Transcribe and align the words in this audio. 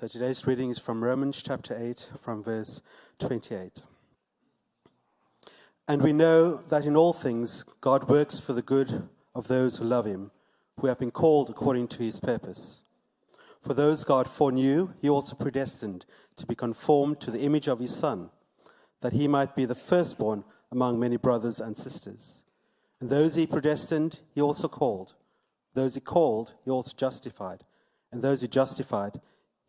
So 0.00 0.08
today's 0.08 0.46
reading 0.46 0.70
is 0.70 0.78
from 0.78 1.04
Romans 1.04 1.42
chapter 1.42 1.76
8, 1.78 2.12
from 2.18 2.42
verse 2.42 2.80
28. 3.18 3.82
And 5.86 6.00
we 6.00 6.14
know 6.14 6.62
that 6.68 6.86
in 6.86 6.96
all 6.96 7.12
things 7.12 7.66
God 7.82 8.08
works 8.08 8.40
for 8.40 8.54
the 8.54 8.62
good 8.62 9.10
of 9.34 9.48
those 9.48 9.76
who 9.76 9.84
love 9.84 10.06
him, 10.06 10.30
who 10.78 10.86
have 10.86 10.98
been 10.98 11.10
called 11.10 11.50
according 11.50 11.88
to 11.88 12.02
his 12.02 12.18
purpose. 12.18 12.80
For 13.60 13.74
those 13.74 14.02
God 14.04 14.26
foreknew, 14.26 14.94
he 15.02 15.10
also 15.10 15.36
predestined 15.36 16.06
to 16.36 16.46
be 16.46 16.54
conformed 16.54 17.20
to 17.20 17.30
the 17.30 17.42
image 17.42 17.68
of 17.68 17.78
his 17.78 17.94
Son, 17.94 18.30
that 19.02 19.12
he 19.12 19.28
might 19.28 19.54
be 19.54 19.66
the 19.66 19.74
firstborn 19.74 20.44
among 20.72 20.98
many 20.98 21.18
brothers 21.18 21.60
and 21.60 21.76
sisters. 21.76 22.44
And 23.02 23.10
those 23.10 23.34
he 23.34 23.46
predestined, 23.46 24.20
he 24.34 24.40
also 24.40 24.66
called. 24.66 25.12
Those 25.74 25.92
he 25.92 26.00
called, 26.00 26.54
he 26.64 26.70
also 26.70 26.94
justified. 26.96 27.66
And 28.10 28.22
those 28.22 28.40
he 28.40 28.48
justified, 28.48 29.20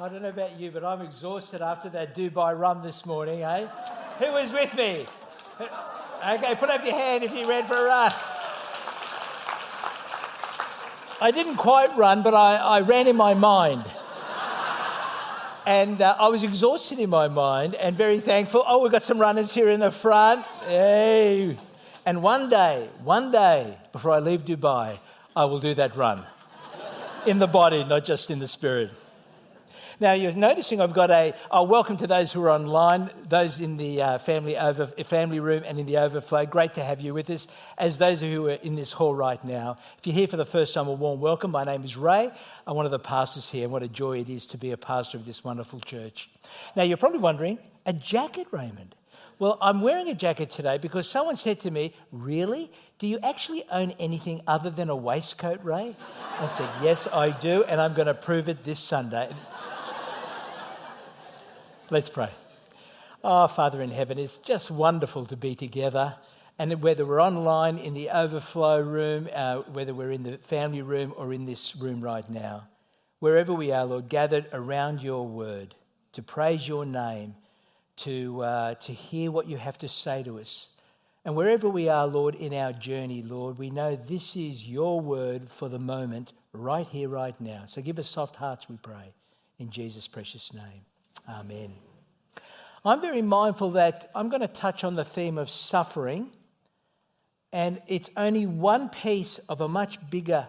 I 0.00 0.08
don't 0.08 0.22
know 0.22 0.30
about 0.30 0.58
you, 0.58 0.70
but 0.70 0.82
I'm 0.82 1.02
exhausted 1.02 1.60
after 1.60 1.90
that 1.90 2.14
Dubai 2.14 2.58
run 2.58 2.82
this 2.82 3.04
morning, 3.04 3.42
eh? 3.42 3.66
Who 4.18 4.32
was 4.32 4.50
with 4.50 4.74
me? 4.74 5.04
Okay, 6.26 6.54
put 6.54 6.70
up 6.70 6.82
your 6.86 6.94
hand 6.94 7.22
if 7.22 7.34
you 7.34 7.44
ran 7.46 7.64
for 7.64 7.74
a 7.74 7.84
run. 7.84 8.10
I 11.20 11.30
didn't 11.30 11.56
quite 11.56 11.94
run, 11.98 12.22
but 12.22 12.32
I, 12.32 12.56
I 12.56 12.80
ran 12.80 13.08
in 13.08 13.16
my 13.16 13.34
mind. 13.34 13.84
And 15.66 16.00
uh, 16.00 16.16
I 16.18 16.28
was 16.28 16.44
exhausted 16.44 16.98
in 16.98 17.10
my 17.10 17.28
mind 17.28 17.74
and 17.74 17.94
very 17.94 18.20
thankful. 18.20 18.64
Oh, 18.66 18.82
we've 18.82 18.90
got 18.90 19.02
some 19.02 19.18
runners 19.18 19.52
here 19.52 19.68
in 19.68 19.80
the 19.80 19.90
front. 19.90 20.46
Hey. 20.64 21.58
And 22.06 22.22
one 22.22 22.48
day, 22.48 22.88
one 23.04 23.32
day, 23.32 23.76
before 23.92 24.12
I 24.12 24.20
leave 24.20 24.46
Dubai, 24.46 24.98
I 25.36 25.44
will 25.44 25.60
do 25.60 25.74
that 25.74 25.94
run 25.94 26.24
in 27.26 27.38
the 27.38 27.46
body, 27.46 27.84
not 27.84 28.06
just 28.06 28.30
in 28.30 28.38
the 28.38 28.48
spirit. 28.48 28.92
Now, 30.00 30.12
you're 30.12 30.32
noticing 30.32 30.80
I've 30.80 30.94
got 30.94 31.10
a, 31.10 31.34
a 31.50 31.62
welcome 31.62 31.98
to 31.98 32.06
those 32.06 32.32
who 32.32 32.42
are 32.44 32.50
online, 32.50 33.10
those 33.28 33.60
in 33.60 33.76
the 33.76 34.00
uh, 34.00 34.18
family, 34.18 34.56
over, 34.56 34.86
family 34.86 35.40
room 35.40 35.62
and 35.66 35.78
in 35.78 35.84
the 35.84 35.98
overflow. 35.98 36.46
Great 36.46 36.72
to 36.74 36.82
have 36.82 37.02
you 37.02 37.12
with 37.12 37.28
us. 37.28 37.46
As 37.76 37.98
those 37.98 38.22
who 38.22 38.48
are 38.48 38.52
in 38.52 38.76
this 38.76 38.92
hall 38.92 39.14
right 39.14 39.44
now, 39.44 39.76
if 39.98 40.06
you're 40.06 40.14
here 40.14 40.26
for 40.26 40.38
the 40.38 40.46
first 40.46 40.72
time, 40.72 40.88
a 40.88 40.92
warm 40.92 41.20
welcome. 41.20 41.50
My 41.50 41.64
name 41.64 41.84
is 41.84 41.98
Ray. 41.98 42.30
I'm 42.66 42.76
one 42.76 42.86
of 42.86 42.92
the 42.92 42.98
pastors 42.98 43.46
here, 43.46 43.64
and 43.64 43.72
what 43.72 43.82
a 43.82 43.88
joy 43.88 44.20
it 44.20 44.30
is 44.30 44.46
to 44.46 44.56
be 44.56 44.70
a 44.70 44.76
pastor 44.78 45.18
of 45.18 45.26
this 45.26 45.44
wonderful 45.44 45.80
church. 45.80 46.30
Now, 46.76 46.82
you're 46.82 46.96
probably 46.96 47.18
wondering, 47.18 47.58
a 47.84 47.92
jacket, 47.92 48.46
Raymond? 48.52 48.94
Well, 49.38 49.58
I'm 49.60 49.82
wearing 49.82 50.08
a 50.08 50.14
jacket 50.14 50.48
today 50.48 50.78
because 50.78 51.08
someone 51.08 51.36
said 51.36 51.60
to 51.60 51.70
me, 51.70 51.94
Really? 52.10 52.72
Do 52.98 53.06
you 53.06 53.18
actually 53.22 53.64
own 53.70 53.92
anything 53.98 54.42
other 54.46 54.70
than 54.70 54.88
a 54.88 54.96
waistcoat, 54.96 55.62
Ray? 55.62 55.94
I 56.38 56.48
said, 56.48 56.68
Yes, 56.82 57.06
I 57.06 57.30
do, 57.30 57.64
and 57.64 57.82
I'm 57.82 57.92
going 57.92 58.06
to 58.06 58.14
prove 58.14 58.48
it 58.48 58.64
this 58.64 58.78
Sunday. 58.78 59.28
Let's 61.92 62.08
pray. 62.08 62.30
Oh, 63.24 63.48
Father 63.48 63.82
in 63.82 63.90
heaven, 63.90 64.16
it's 64.16 64.38
just 64.38 64.70
wonderful 64.70 65.26
to 65.26 65.36
be 65.36 65.56
together. 65.56 66.14
And 66.56 66.80
whether 66.84 67.04
we're 67.04 67.20
online 67.20 67.78
in 67.78 67.94
the 67.94 68.10
overflow 68.10 68.80
room, 68.80 69.28
uh, 69.34 69.62
whether 69.62 69.92
we're 69.92 70.12
in 70.12 70.22
the 70.22 70.38
family 70.38 70.82
room 70.82 71.12
or 71.16 71.32
in 71.32 71.46
this 71.46 71.74
room 71.74 72.00
right 72.00 72.28
now, 72.30 72.68
wherever 73.18 73.52
we 73.52 73.72
are, 73.72 73.84
Lord, 73.84 74.08
gathered 74.08 74.46
around 74.52 75.02
your 75.02 75.26
word 75.26 75.74
to 76.12 76.22
praise 76.22 76.68
your 76.68 76.86
name, 76.86 77.34
to, 77.96 78.40
uh, 78.40 78.74
to 78.74 78.92
hear 78.92 79.32
what 79.32 79.48
you 79.48 79.56
have 79.56 79.78
to 79.78 79.88
say 79.88 80.22
to 80.22 80.38
us. 80.38 80.68
And 81.24 81.34
wherever 81.34 81.68
we 81.68 81.88
are, 81.88 82.06
Lord, 82.06 82.36
in 82.36 82.54
our 82.54 82.72
journey, 82.72 83.24
Lord, 83.24 83.58
we 83.58 83.68
know 83.68 83.96
this 83.96 84.36
is 84.36 84.64
your 84.64 85.00
word 85.00 85.50
for 85.50 85.68
the 85.68 85.80
moment, 85.80 86.34
right 86.52 86.86
here, 86.86 87.08
right 87.08 87.38
now. 87.40 87.64
So 87.66 87.82
give 87.82 87.98
us 87.98 88.08
soft 88.08 88.36
hearts, 88.36 88.68
we 88.68 88.76
pray, 88.76 89.12
in 89.58 89.70
Jesus' 89.70 90.06
precious 90.06 90.54
name. 90.54 90.84
Amen. 91.30 91.72
I'm 92.84 93.00
very 93.00 93.22
mindful 93.22 93.72
that 93.72 94.10
I'm 94.16 94.30
going 94.30 94.40
to 94.40 94.48
touch 94.48 94.82
on 94.82 94.94
the 94.96 95.04
theme 95.04 95.38
of 95.38 95.48
suffering, 95.48 96.30
and 97.52 97.80
it's 97.86 98.10
only 98.16 98.46
one 98.46 98.88
piece 98.88 99.38
of 99.48 99.60
a 99.60 99.68
much 99.68 99.98
bigger 100.10 100.48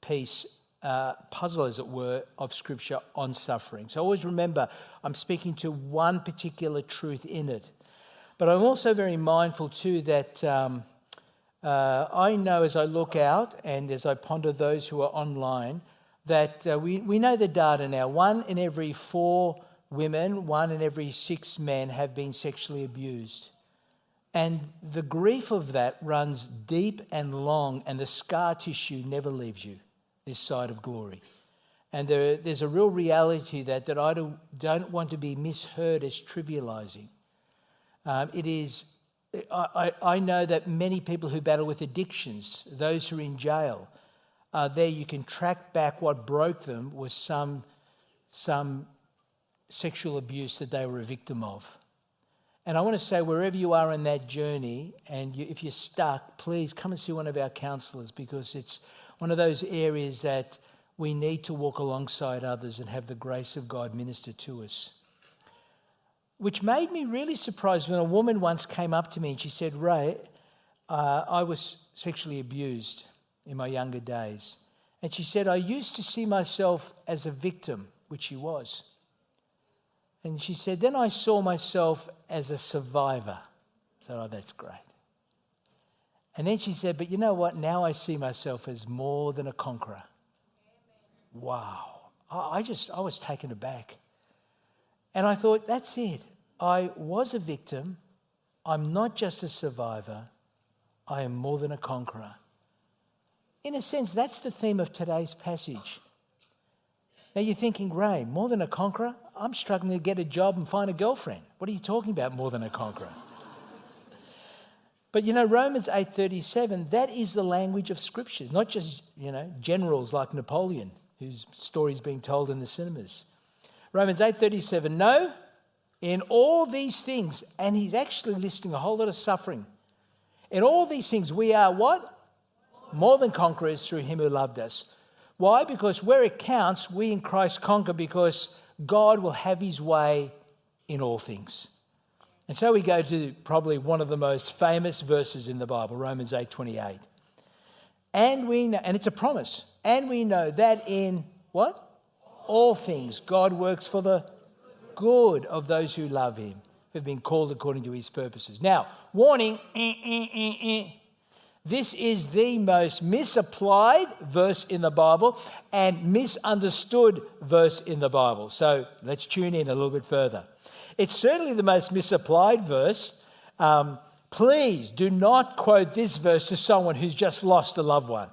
piece, 0.00 0.46
uh, 0.82 1.14
puzzle 1.30 1.64
as 1.64 1.78
it 1.78 1.86
were, 1.86 2.24
of 2.38 2.54
Scripture 2.54 3.00
on 3.14 3.34
suffering. 3.34 3.88
So 3.88 4.00
always 4.00 4.24
remember, 4.24 4.68
I'm 5.02 5.14
speaking 5.14 5.54
to 5.56 5.70
one 5.70 6.20
particular 6.20 6.80
truth 6.80 7.26
in 7.26 7.50
it. 7.50 7.70
But 8.38 8.48
I'm 8.48 8.62
also 8.62 8.94
very 8.94 9.18
mindful 9.18 9.68
too 9.68 10.00
that 10.02 10.42
um, 10.42 10.84
uh, 11.62 12.06
I 12.12 12.36
know 12.36 12.62
as 12.62 12.76
I 12.76 12.84
look 12.84 13.14
out 13.14 13.56
and 13.62 13.90
as 13.90 14.06
I 14.06 14.14
ponder 14.14 14.52
those 14.52 14.88
who 14.88 15.02
are 15.02 15.10
online 15.10 15.82
that 16.26 16.66
uh, 16.66 16.78
we, 16.78 16.98
we 17.00 17.18
know 17.18 17.36
the 17.36 17.48
data 17.48 17.86
now. 17.86 18.08
One 18.08 18.44
in 18.48 18.58
every 18.58 18.94
four 18.94 19.62
women, 19.94 20.46
one 20.46 20.70
in 20.70 20.82
every 20.82 21.10
six 21.10 21.58
men, 21.58 21.88
have 21.88 22.14
been 22.14 22.32
sexually 22.32 22.84
abused. 22.84 23.50
And 24.34 24.60
the 24.92 25.02
grief 25.02 25.52
of 25.52 25.72
that 25.72 25.96
runs 26.02 26.46
deep 26.46 27.02
and 27.12 27.46
long, 27.46 27.82
and 27.86 27.98
the 27.98 28.06
scar 28.06 28.54
tissue 28.54 29.02
never 29.06 29.30
leaves 29.30 29.64
you 29.64 29.78
this 30.26 30.38
side 30.38 30.70
of 30.70 30.82
glory. 30.82 31.22
And 31.92 32.08
there, 32.08 32.36
there's 32.36 32.62
a 32.62 32.68
real 32.68 32.90
reality 32.90 33.62
that, 33.62 33.86
that 33.86 33.98
I 33.98 34.14
don't, 34.14 34.90
want 34.90 35.10
to 35.10 35.16
be 35.16 35.36
misheard 35.36 36.02
as 36.02 36.20
trivializing. 36.20 37.06
Um, 38.04 38.30
it 38.34 38.46
is, 38.46 38.86
I, 39.52 39.92
I 40.02 40.18
know 40.18 40.44
that 40.44 40.66
many 40.66 41.00
people 41.00 41.28
who 41.28 41.40
battle 41.40 41.66
with 41.66 41.82
addictions, 41.82 42.66
those 42.72 43.08
who 43.08 43.18
are 43.18 43.22
in 43.22 43.36
jail, 43.36 43.88
uh, 44.52 44.66
there 44.66 44.88
you 44.88 45.06
can 45.06 45.22
track 45.22 45.72
back 45.72 46.02
what 46.02 46.26
broke 46.26 46.62
them 46.64 46.92
was 46.92 47.12
some, 47.12 47.62
some 48.30 48.86
sexual 49.68 50.18
abuse 50.18 50.58
that 50.58 50.70
they 50.70 50.86
were 50.86 51.00
a 51.00 51.04
victim 51.04 51.42
of. 51.42 51.66
And 52.66 52.78
I 52.78 52.80
want 52.80 52.94
to 52.94 53.04
say, 53.04 53.20
wherever 53.20 53.56
you 53.56 53.74
are 53.74 53.92
in 53.92 54.04
that 54.04 54.26
journey, 54.26 54.94
and 55.06 55.36
you, 55.36 55.46
if 55.50 55.62
you're 55.62 55.70
stuck, 55.70 56.38
please 56.38 56.72
come 56.72 56.92
and 56.92 56.98
see 56.98 57.12
one 57.12 57.26
of 57.26 57.36
our 57.36 57.50
counselors 57.50 58.10
because 58.10 58.54
it's 58.54 58.80
one 59.18 59.30
of 59.30 59.36
those 59.36 59.64
areas 59.64 60.22
that 60.22 60.58
we 60.96 61.12
need 61.12 61.44
to 61.44 61.54
walk 61.54 61.78
alongside 61.78 62.44
others 62.44 62.78
and 62.78 62.88
have 62.88 63.06
the 63.06 63.14
grace 63.14 63.56
of 63.56 63.68
God 63.68 63.94
minister 63.94 64.32
to 64.32 64.62
us. 64.62 64.94
Which 66.38 66.62
made 66.62 66.90
me 66.90 67.04
really 67.04 67.34
surprised 67.34 67.90
when 67.90 67.98
a 67.98 68.04
woman 68.04 68.40
once 68.40 68.64
came 68.64 68.94
up 68.94 69.10
to 69.12 69.20
me 69.20 69.30
and 69.30 69.40
she 69.40 69.48
said, 69.48 69.74
Ray, 69.74 70.16
uh, 70.88 71.24
I 71.28 71.42
was 71.42 71.76
sexually 71.94 72.40
abused 72.40 73.04
in 73.46 73.56
my 73.56 73.66
younger 73.66 74.00
days. 74.00 74.56
And 75.02 75.12
she 75.12 75.22
said, 75.22 75.48
I 75.48 75.56
used 75.56 75.96
to 75.96 76.02
see 76.02 76.24
myself 76.24 76.94
as 77.06 77.26
a 77.26 77.30
victim, 77.30 77.88
which 78.08 78.22
she 78.22 78.36
was. 78.36 78.93
And 80.24 80.40
she 80.40 80.54
said, 80.54 80.80
Then 80.80 80.96
I 80.96 81.08
saw 81.08 81.42
myself 81.42 82.08
as 82.28 82.50
a 82.50 82.58
survivor. 82.58 83.38
I 83.38 84.04
thought, 84.06 84.24
oh, 84.24 84.28
that's 84.28 84.52
great. 84.52 84.72
And 86.36 86.46
then 86.46 86.58
she 86.58 86.72
said, 86.72 86.98
But 86.98 87.10
you 87.10 87.18
know 87.18 87.34
what? 87.34 87.56
Now 87.56 87.84
I 87.84 87.92
see 87.92 88.16
myself 88.16 88.66
as 88.66 88.88
more 88.88 89.32
than 89.32 89.46
a 89.46 89.52
conqueror. 89.52 90.02
Wow. 91.34 92.00
I 92.30 92.62
just, 92.62 92.90
I 92.90 93.00
was 93.00 93.18
taken 93.18 93.52
aback. 93.52 93.96
And 95.14 95.26
I 95.26 95.34
thought, 95.34 95.66
that's 95.66 95.96
it. 95.96 96.22
I 96.58 96.90
was 96.96 97.34
a 97.34 97.38
victim. 97.38 97.96
I'm 98.66 98.92
not 98.92 99.14
just 99.14 99.42
a 99.42 99.48
survivor. 99.48 100.26
I 101.06 101.22
am 101.22 101.36
more 101.36 101.58
than 101.58 101.70
a 101.70 101.76
conqueror. 101.76 102.34
In 103.62 103.74
a 103.74 103.82
sense, 103.82 104.12
that's 104.12 104.40
the 104.40 104.50
theme 104.50 104.80
of 104.80 104.92
today's 104.92 105.34
passage. 105.34 106.00
Now 107.36 107.42
you're 107.42 107.54
thinking, 107.54 107.92
Ray, 107.92 108.24
more 108.24 108.48
than 108.48 108.62
a 108.62 108.66
conqueror? 108.66 109.14
I'm 109.36 109.54
struggling 109.54 109.98
to 109.98 110.02
get 110.02 110.18
a 110.18 110.24
job 110.24 110.56
and 110.56 110.68
find 110.68 110.88
a 110.88 110.92
girlfriend. 110.92 111.42
What 111.58 111.68
are 111.68 111.72
you 111.72 111.78
talking 111.78 112.12
about, 112.12 112.34
more 112.34 112.50
than 112.50 112.62
a 112.62 112.70
conqueror? 112.70 113.12
but 115.12 115.24
you 115.24 115.32
know, 115.32 115.44
Romans 115.44 115.88
8:37, 115.88 116.90
that 116.90 117.10
is 117.10 117.34
the 117.34 117.42
language 117.42 117.90
of 117.90 117.98
scriptures, 117.98 118.52
not 118.52 118.68
just, 118.68 119.02
you 119.16 119.32
know, 119.32 119.52
generals 119.60 120.12
like 120.12 120.34
Napoleon, 120.34 120.90
whose 121.18 121.46
story 121.52 121.92
is 121.92 122.00
being 122.00 122.20
told 122.20 122.50
in 122.50 122.58
the 122.60 122.66
cinemas. 122.66 123.24
Romans 123.92 124.20
8:37, 124.20 124.96
no, 124.96 125.32
in 126.00 126.20
all 126.22 126.66
these 126.66 127.00
things, 127.00 127.42
and 127.58 127.76
he's 127.76 127.94
actually 127.94 128.34
listing 128.34 128.74
a 128.74 128.78
whole 128.78 128.96
lot 128.96 129.08
of 129.08 129.16
suffering. 129.16 129.66
In 130.50 130.62
all 130.62 130.86
these 130.86 131.08
things, 131.08 131.32
we 131.32 131.54
are 131.54 131.72
what? 131.72 132.18
More 132.92 133.18
than 133.18 133.32
conquerors 133.32 133.88
through 133.88 134.00
him 134.00 134.18
who 134.18 134.28
loved 134.28 134.58
us. 134.58 134.94
Why? 135.36 135.64
Because 135.64 136.02
where 136.02 136.22
it 136.22 136.38
counts, 136.38 136.90
we 136.90 137.10
in 137.10 137.20
Christ 137.20 137.60
conquer 137.60 137.92
because 137.92 138.60
God 138.84 139.20
will 139.20 139.32
have 139.32 139.60
his 139.60 139.80
way 139.80 140.32
in 140.88 141.00
all 141.00 141.18
things. 141.18 141.68
And 142.48 142.56
so 142.56 142.72
we 142.72 142.82
go 142.82 143.00
to 143.00 143.34
probably 143.44 143.78
one 143.78 144.00
of 144.00 144.08
the 144.08 144.16
most 144.16 144.58
famous 144.58 145.00
verses 145.00 145.48
in 145.48 145.58
the 145.58 145.66
Bible, 145.66 145.96
Romans 145.96 146.32
8:28. 146.32 146.98
And 148.12 148.46
we 148.48 148.68
know, 148.68 148.80
and 148.84 148.96
it's 148.96 149.06
a 149.06 149.12
promise, 149.12 149.64
and 149.82 150.08
we 150.08 150.24
know 150.24 150.50
that 150.52 150.84
in 150.86 151.24
what? 151.52 151.80
All 152.46 152.74
things 152.74 153.20
God 153.20 153.52
works 153.52 153.86
for 153.86 154.02
the 154.02 154.30
good 154.94 155.46
of 155.46 155.66
those 155.66 155.94
who 155.94 156.08
love 156.08 156.36
him, 156.36 156.60
who've 156.92 157.04
been 157.04 157.20
called 157.20 157.50
according 157.50 157.82
to 157.84 157.92
his 157.92 158.10
purposes. 158.10 158.60
Now, 158.60 158.86
warning, 159.12 159.58
eh, 159.74 159.94
eh, 160.04 160.26
eh, 160.62 160.90
this 161.66 161.94
is 161.94 162.26
the 162.26 162.58
most 162.58 163.02
misapplied 163.02 164.08
verse 164.20 164.64
in 164.64 164.82
the 164.82 164.90
Bible 164.90 165.38
and 165.72 166.12
misunderstood 166.12 167.22
verse 167.40 167.80
in 167.80 168.00
the 168.00 168.10
Bible. 168.10 168.50
So 168.50 168.86
let's 169.02 169.24
tune 169.24 169.54
in 169.54 169.68
a 169.68 169.74
little 169.74 169.90
bit 169.90 170.04
further. 170.04 170.44
It's 170.98 171.14
certainly 171.16 171.54
the 171.54 171.62
most 171.62 171.90
misapplied 171.90 172.64
verse. 172.64 173.24
Um, 173.58 173.98
please 174.30 174.90
do 174.90 175.08
not 175.08 175.56
quote 175.56 175.94
this 175.94 176.18
verse 176.18 176.48
to 176.48 176.56
someone 176.56 176.96
who's 176.96 177.14
just 177.14 177.42
lost 177.42 177.78
a 177.78 177.82
loved 177.82 178.10
one. 178.10 178.28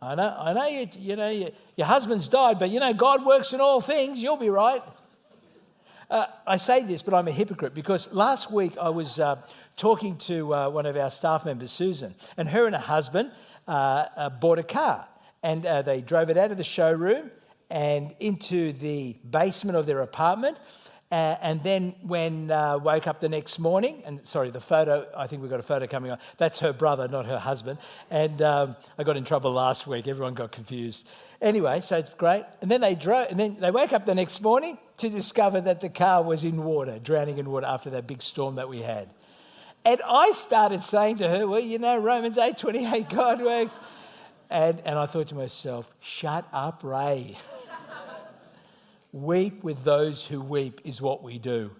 I 0.00 0.14
know, 0.14 0.36
I 0.38 0.52
know 0.52 0.66
you, 0.66 0.86
you 0.96 1.16
know, 1.16 1.28
you, 1.28 1.50
your 1.76 1.88
husband's 1.88 2.28
died, 2.28 2.60
but 2.60 2.70
you 2.70 2.78
know, 2.78 2.92
God 2.92 3.26
works 3.26 3.52
in 3.52 3.60
all 3.60 3.80
things. 3.80 4.22
You'll 4.22 4.36
be 4.36 4.50
right. 4.50 4.82
Uh, 6.08 6.26
I 6.46 6.56
say 6.56 6.84
this, 6.84 7.02
but 7.02 7.14
I'm 7.14 7.26
a 7.26 7.32
hypocrite 7.32 7.74
because 7.74 8.12
last 8.12 8.52
week 8.52 8.78
I 8.80 8.90
was 8.90 9.18
uh, 9.18 9.36
talking 9.78 10.18
to 10.18 10.52
uh, 10.54 10.68
one 10.68 10.84
of 10.84 10.96
our 10.96 11.10
staff 11.10 11.46
members, 11.46 11.72
Susan, 11.72 12.14
and 12.36 12.48
her 12.48 12.66
and 12.66 12.74
her 12.74 12.82
husband 12.82 13.30
uh, 13.66 13.70
uh, 14.16 14.28
bought 14.28 14.58
a 14.58 14.62
car. 14.62 15.08
And 15.42 15.64
uh, 15.64 15.82
they 15.82 16.02
drove 16.02 16.30
it 16.30 16.36
out 16.36 16.50
of 16.50 16.56
the 16.56 16.64
showroom 16.64 17.30
and 17.70 18.14
into 18.18 18.72
the 18.72 19.16
basement 19.30 19.76
of 19.76 19.86
their 19.86 20.00
apartment. 20.00 20.58
Uh, 21.10 21.36
and 21.40 21.62
then 21.62 21.94
when 22.02 22.50
uh, 22.50 22.76
woke 22.76 23.06
up 23.06 23.20
the 23.20 23.28
next 23.28 23.58
morning, 23.58 24.02
and 24.04 24.26
sorry, 24.26 24.50
the 24.50 24.60
photo, 24.60 25.06
I 25.16 25.26
think 25.26 25.40
we've 25.40 25.50
got 25.50 25.60
a 25.60 25.62
photo 25.62 25.86
coming 25.86 26.10
on. 26.10 26.18
That's 26.36 26.58
her 26.58 26.72
brother, 26.72 27.08
not 27.08 27.24
her 27.26 27.38
husband. 27.38 27.78
And 28.10 28.42
um, 28.42 28.76
I 28.98 29.04
got 29.04 29.16
in 29.16 29.24
trouble 29.24 29.52
last 29.52 29.86
week. 29.86 30.06
Everyone 30.06 30.34
got 30.34 30.52
confused. 30.52 31.08
Anyway, 31.40 31.80
so 31.80 31.98
it's 31.98 32.12
great. 32.14 32.44
And 32.60 32.70
then 32.70 32.80
they 32.80 32.94
drove, 32.94 33.28
and 33.30 33.38
then 33.38 33.58
they 33.60 33.70
wake 33.70 33.92
up 33.92 34.04
the 34.04 34.14
next 34.14 34.42
morning 34.42 34.76
to 34.98 35.08
discover 35.08 35.60
that 35.60 35.80
the 35.80 35.88
car 35.88 36.22
was 36.22 36.42
in 36.42 36.64
water, 36.64 36.98
drowning 36.98 37.38
in 37.38 37.48
water 37.48 37.66
after 37.66 37.90
that 37.90 38.06
big 38.06 38.20
storm 38.20 38.56
that 38.56 38.68
we 38.68 38.82
had. 38.82 39.08
And 39.88 40.02
I 40.06 40.32
started 40.32 40.82
saying 40.82 41.16
to 41.16 41.30
her, 41.30 41.48
well, 41.48 41.60
you 41.60 41.78
know, 41.78 41.96
Romans 41.96 42.36
8.28, 42.36 43.08
God 43.14 43.40
works. 43.40 43.78
And, 44.50 44.82
and 44.84 44.98
I 44.98 45.06
thought 45.06 45.28
to 45.28 45.34
myself, 45.34 45.90
shut 45.98 46.46
up, 46.52 46.84
Ray. 46.84 47.38
weep 49.12 49.64
with 49.64 49.84
those 49.84 50.26
who 50.26 50.42
weep 50.42 50.82
is 50.84 51.00
what 51.00 51.22
we 51.22 51.38
do. 51.38 51.70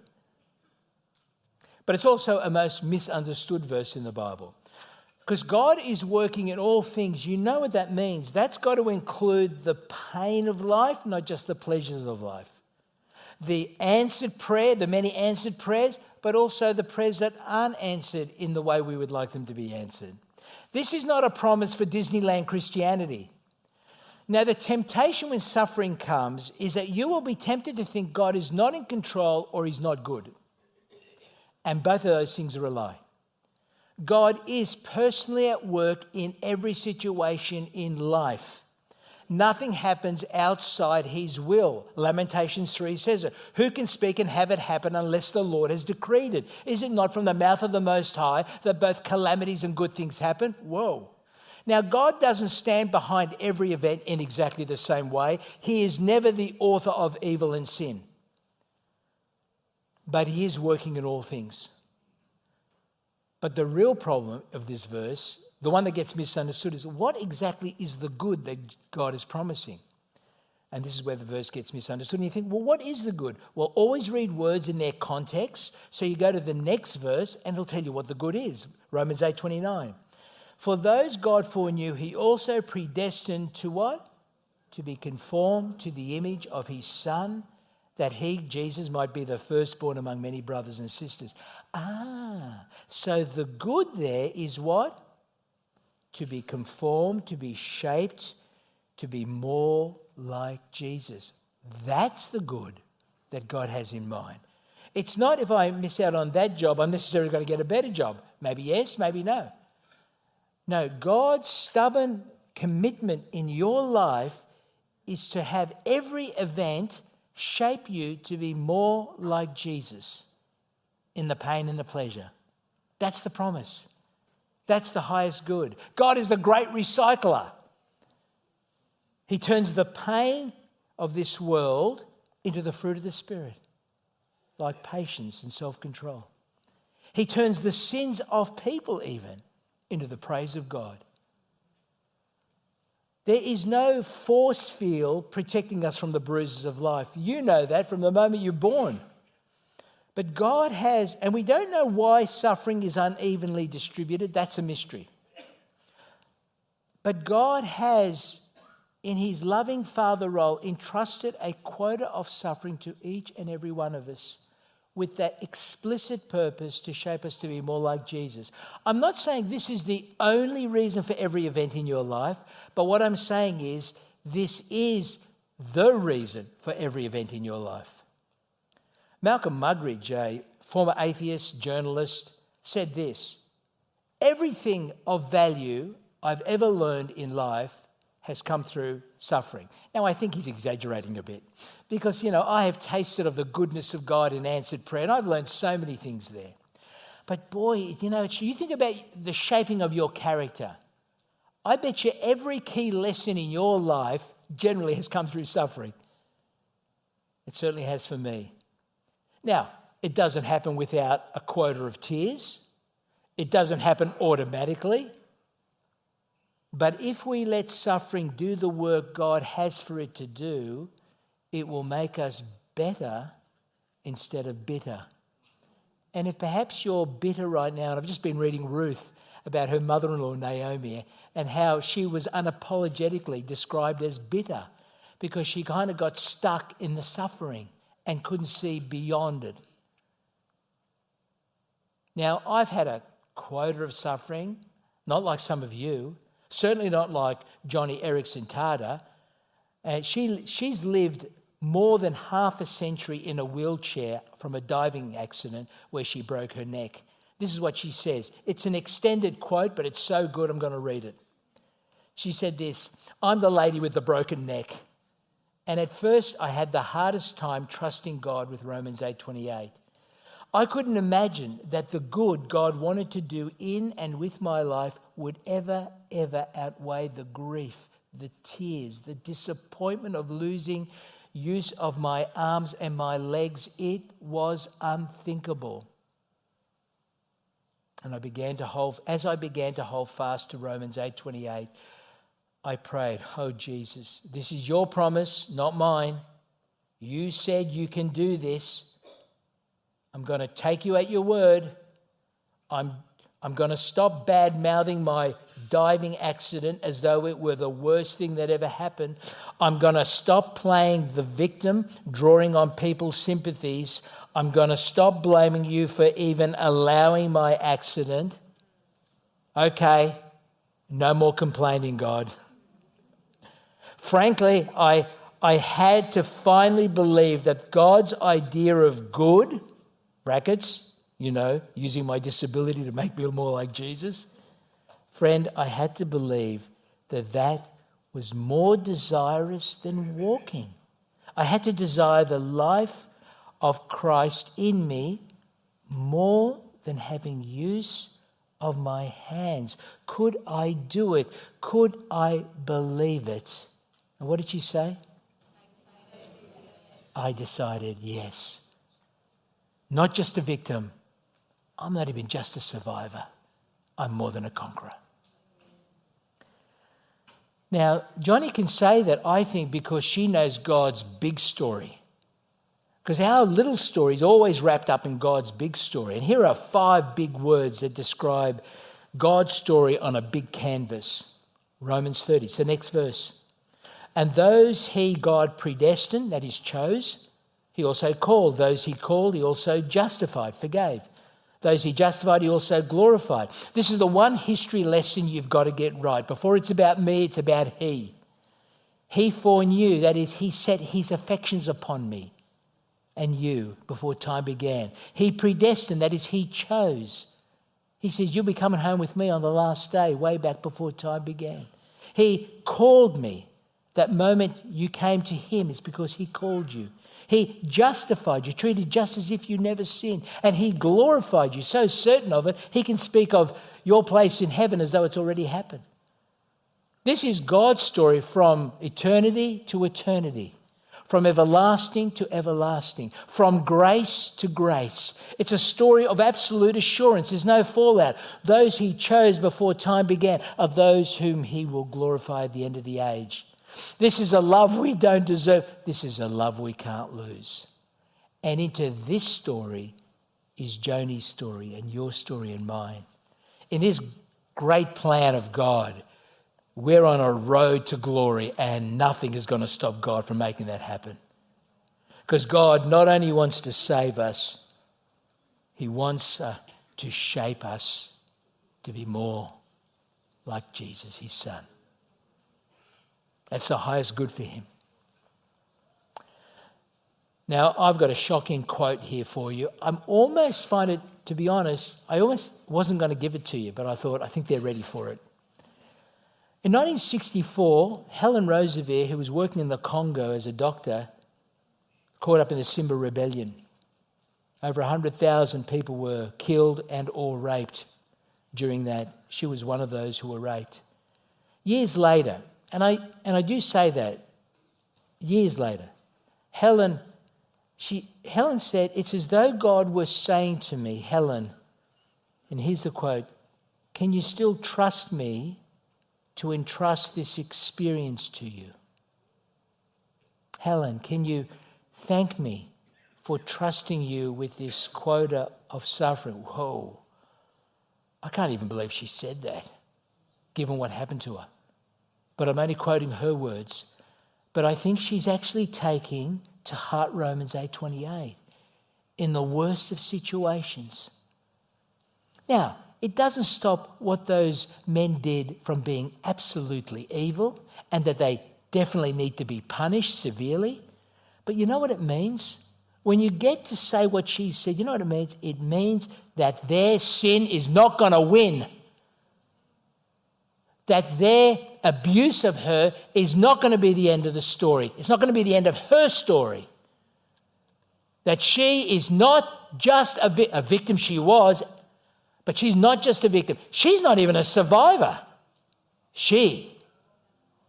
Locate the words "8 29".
79.23-79.95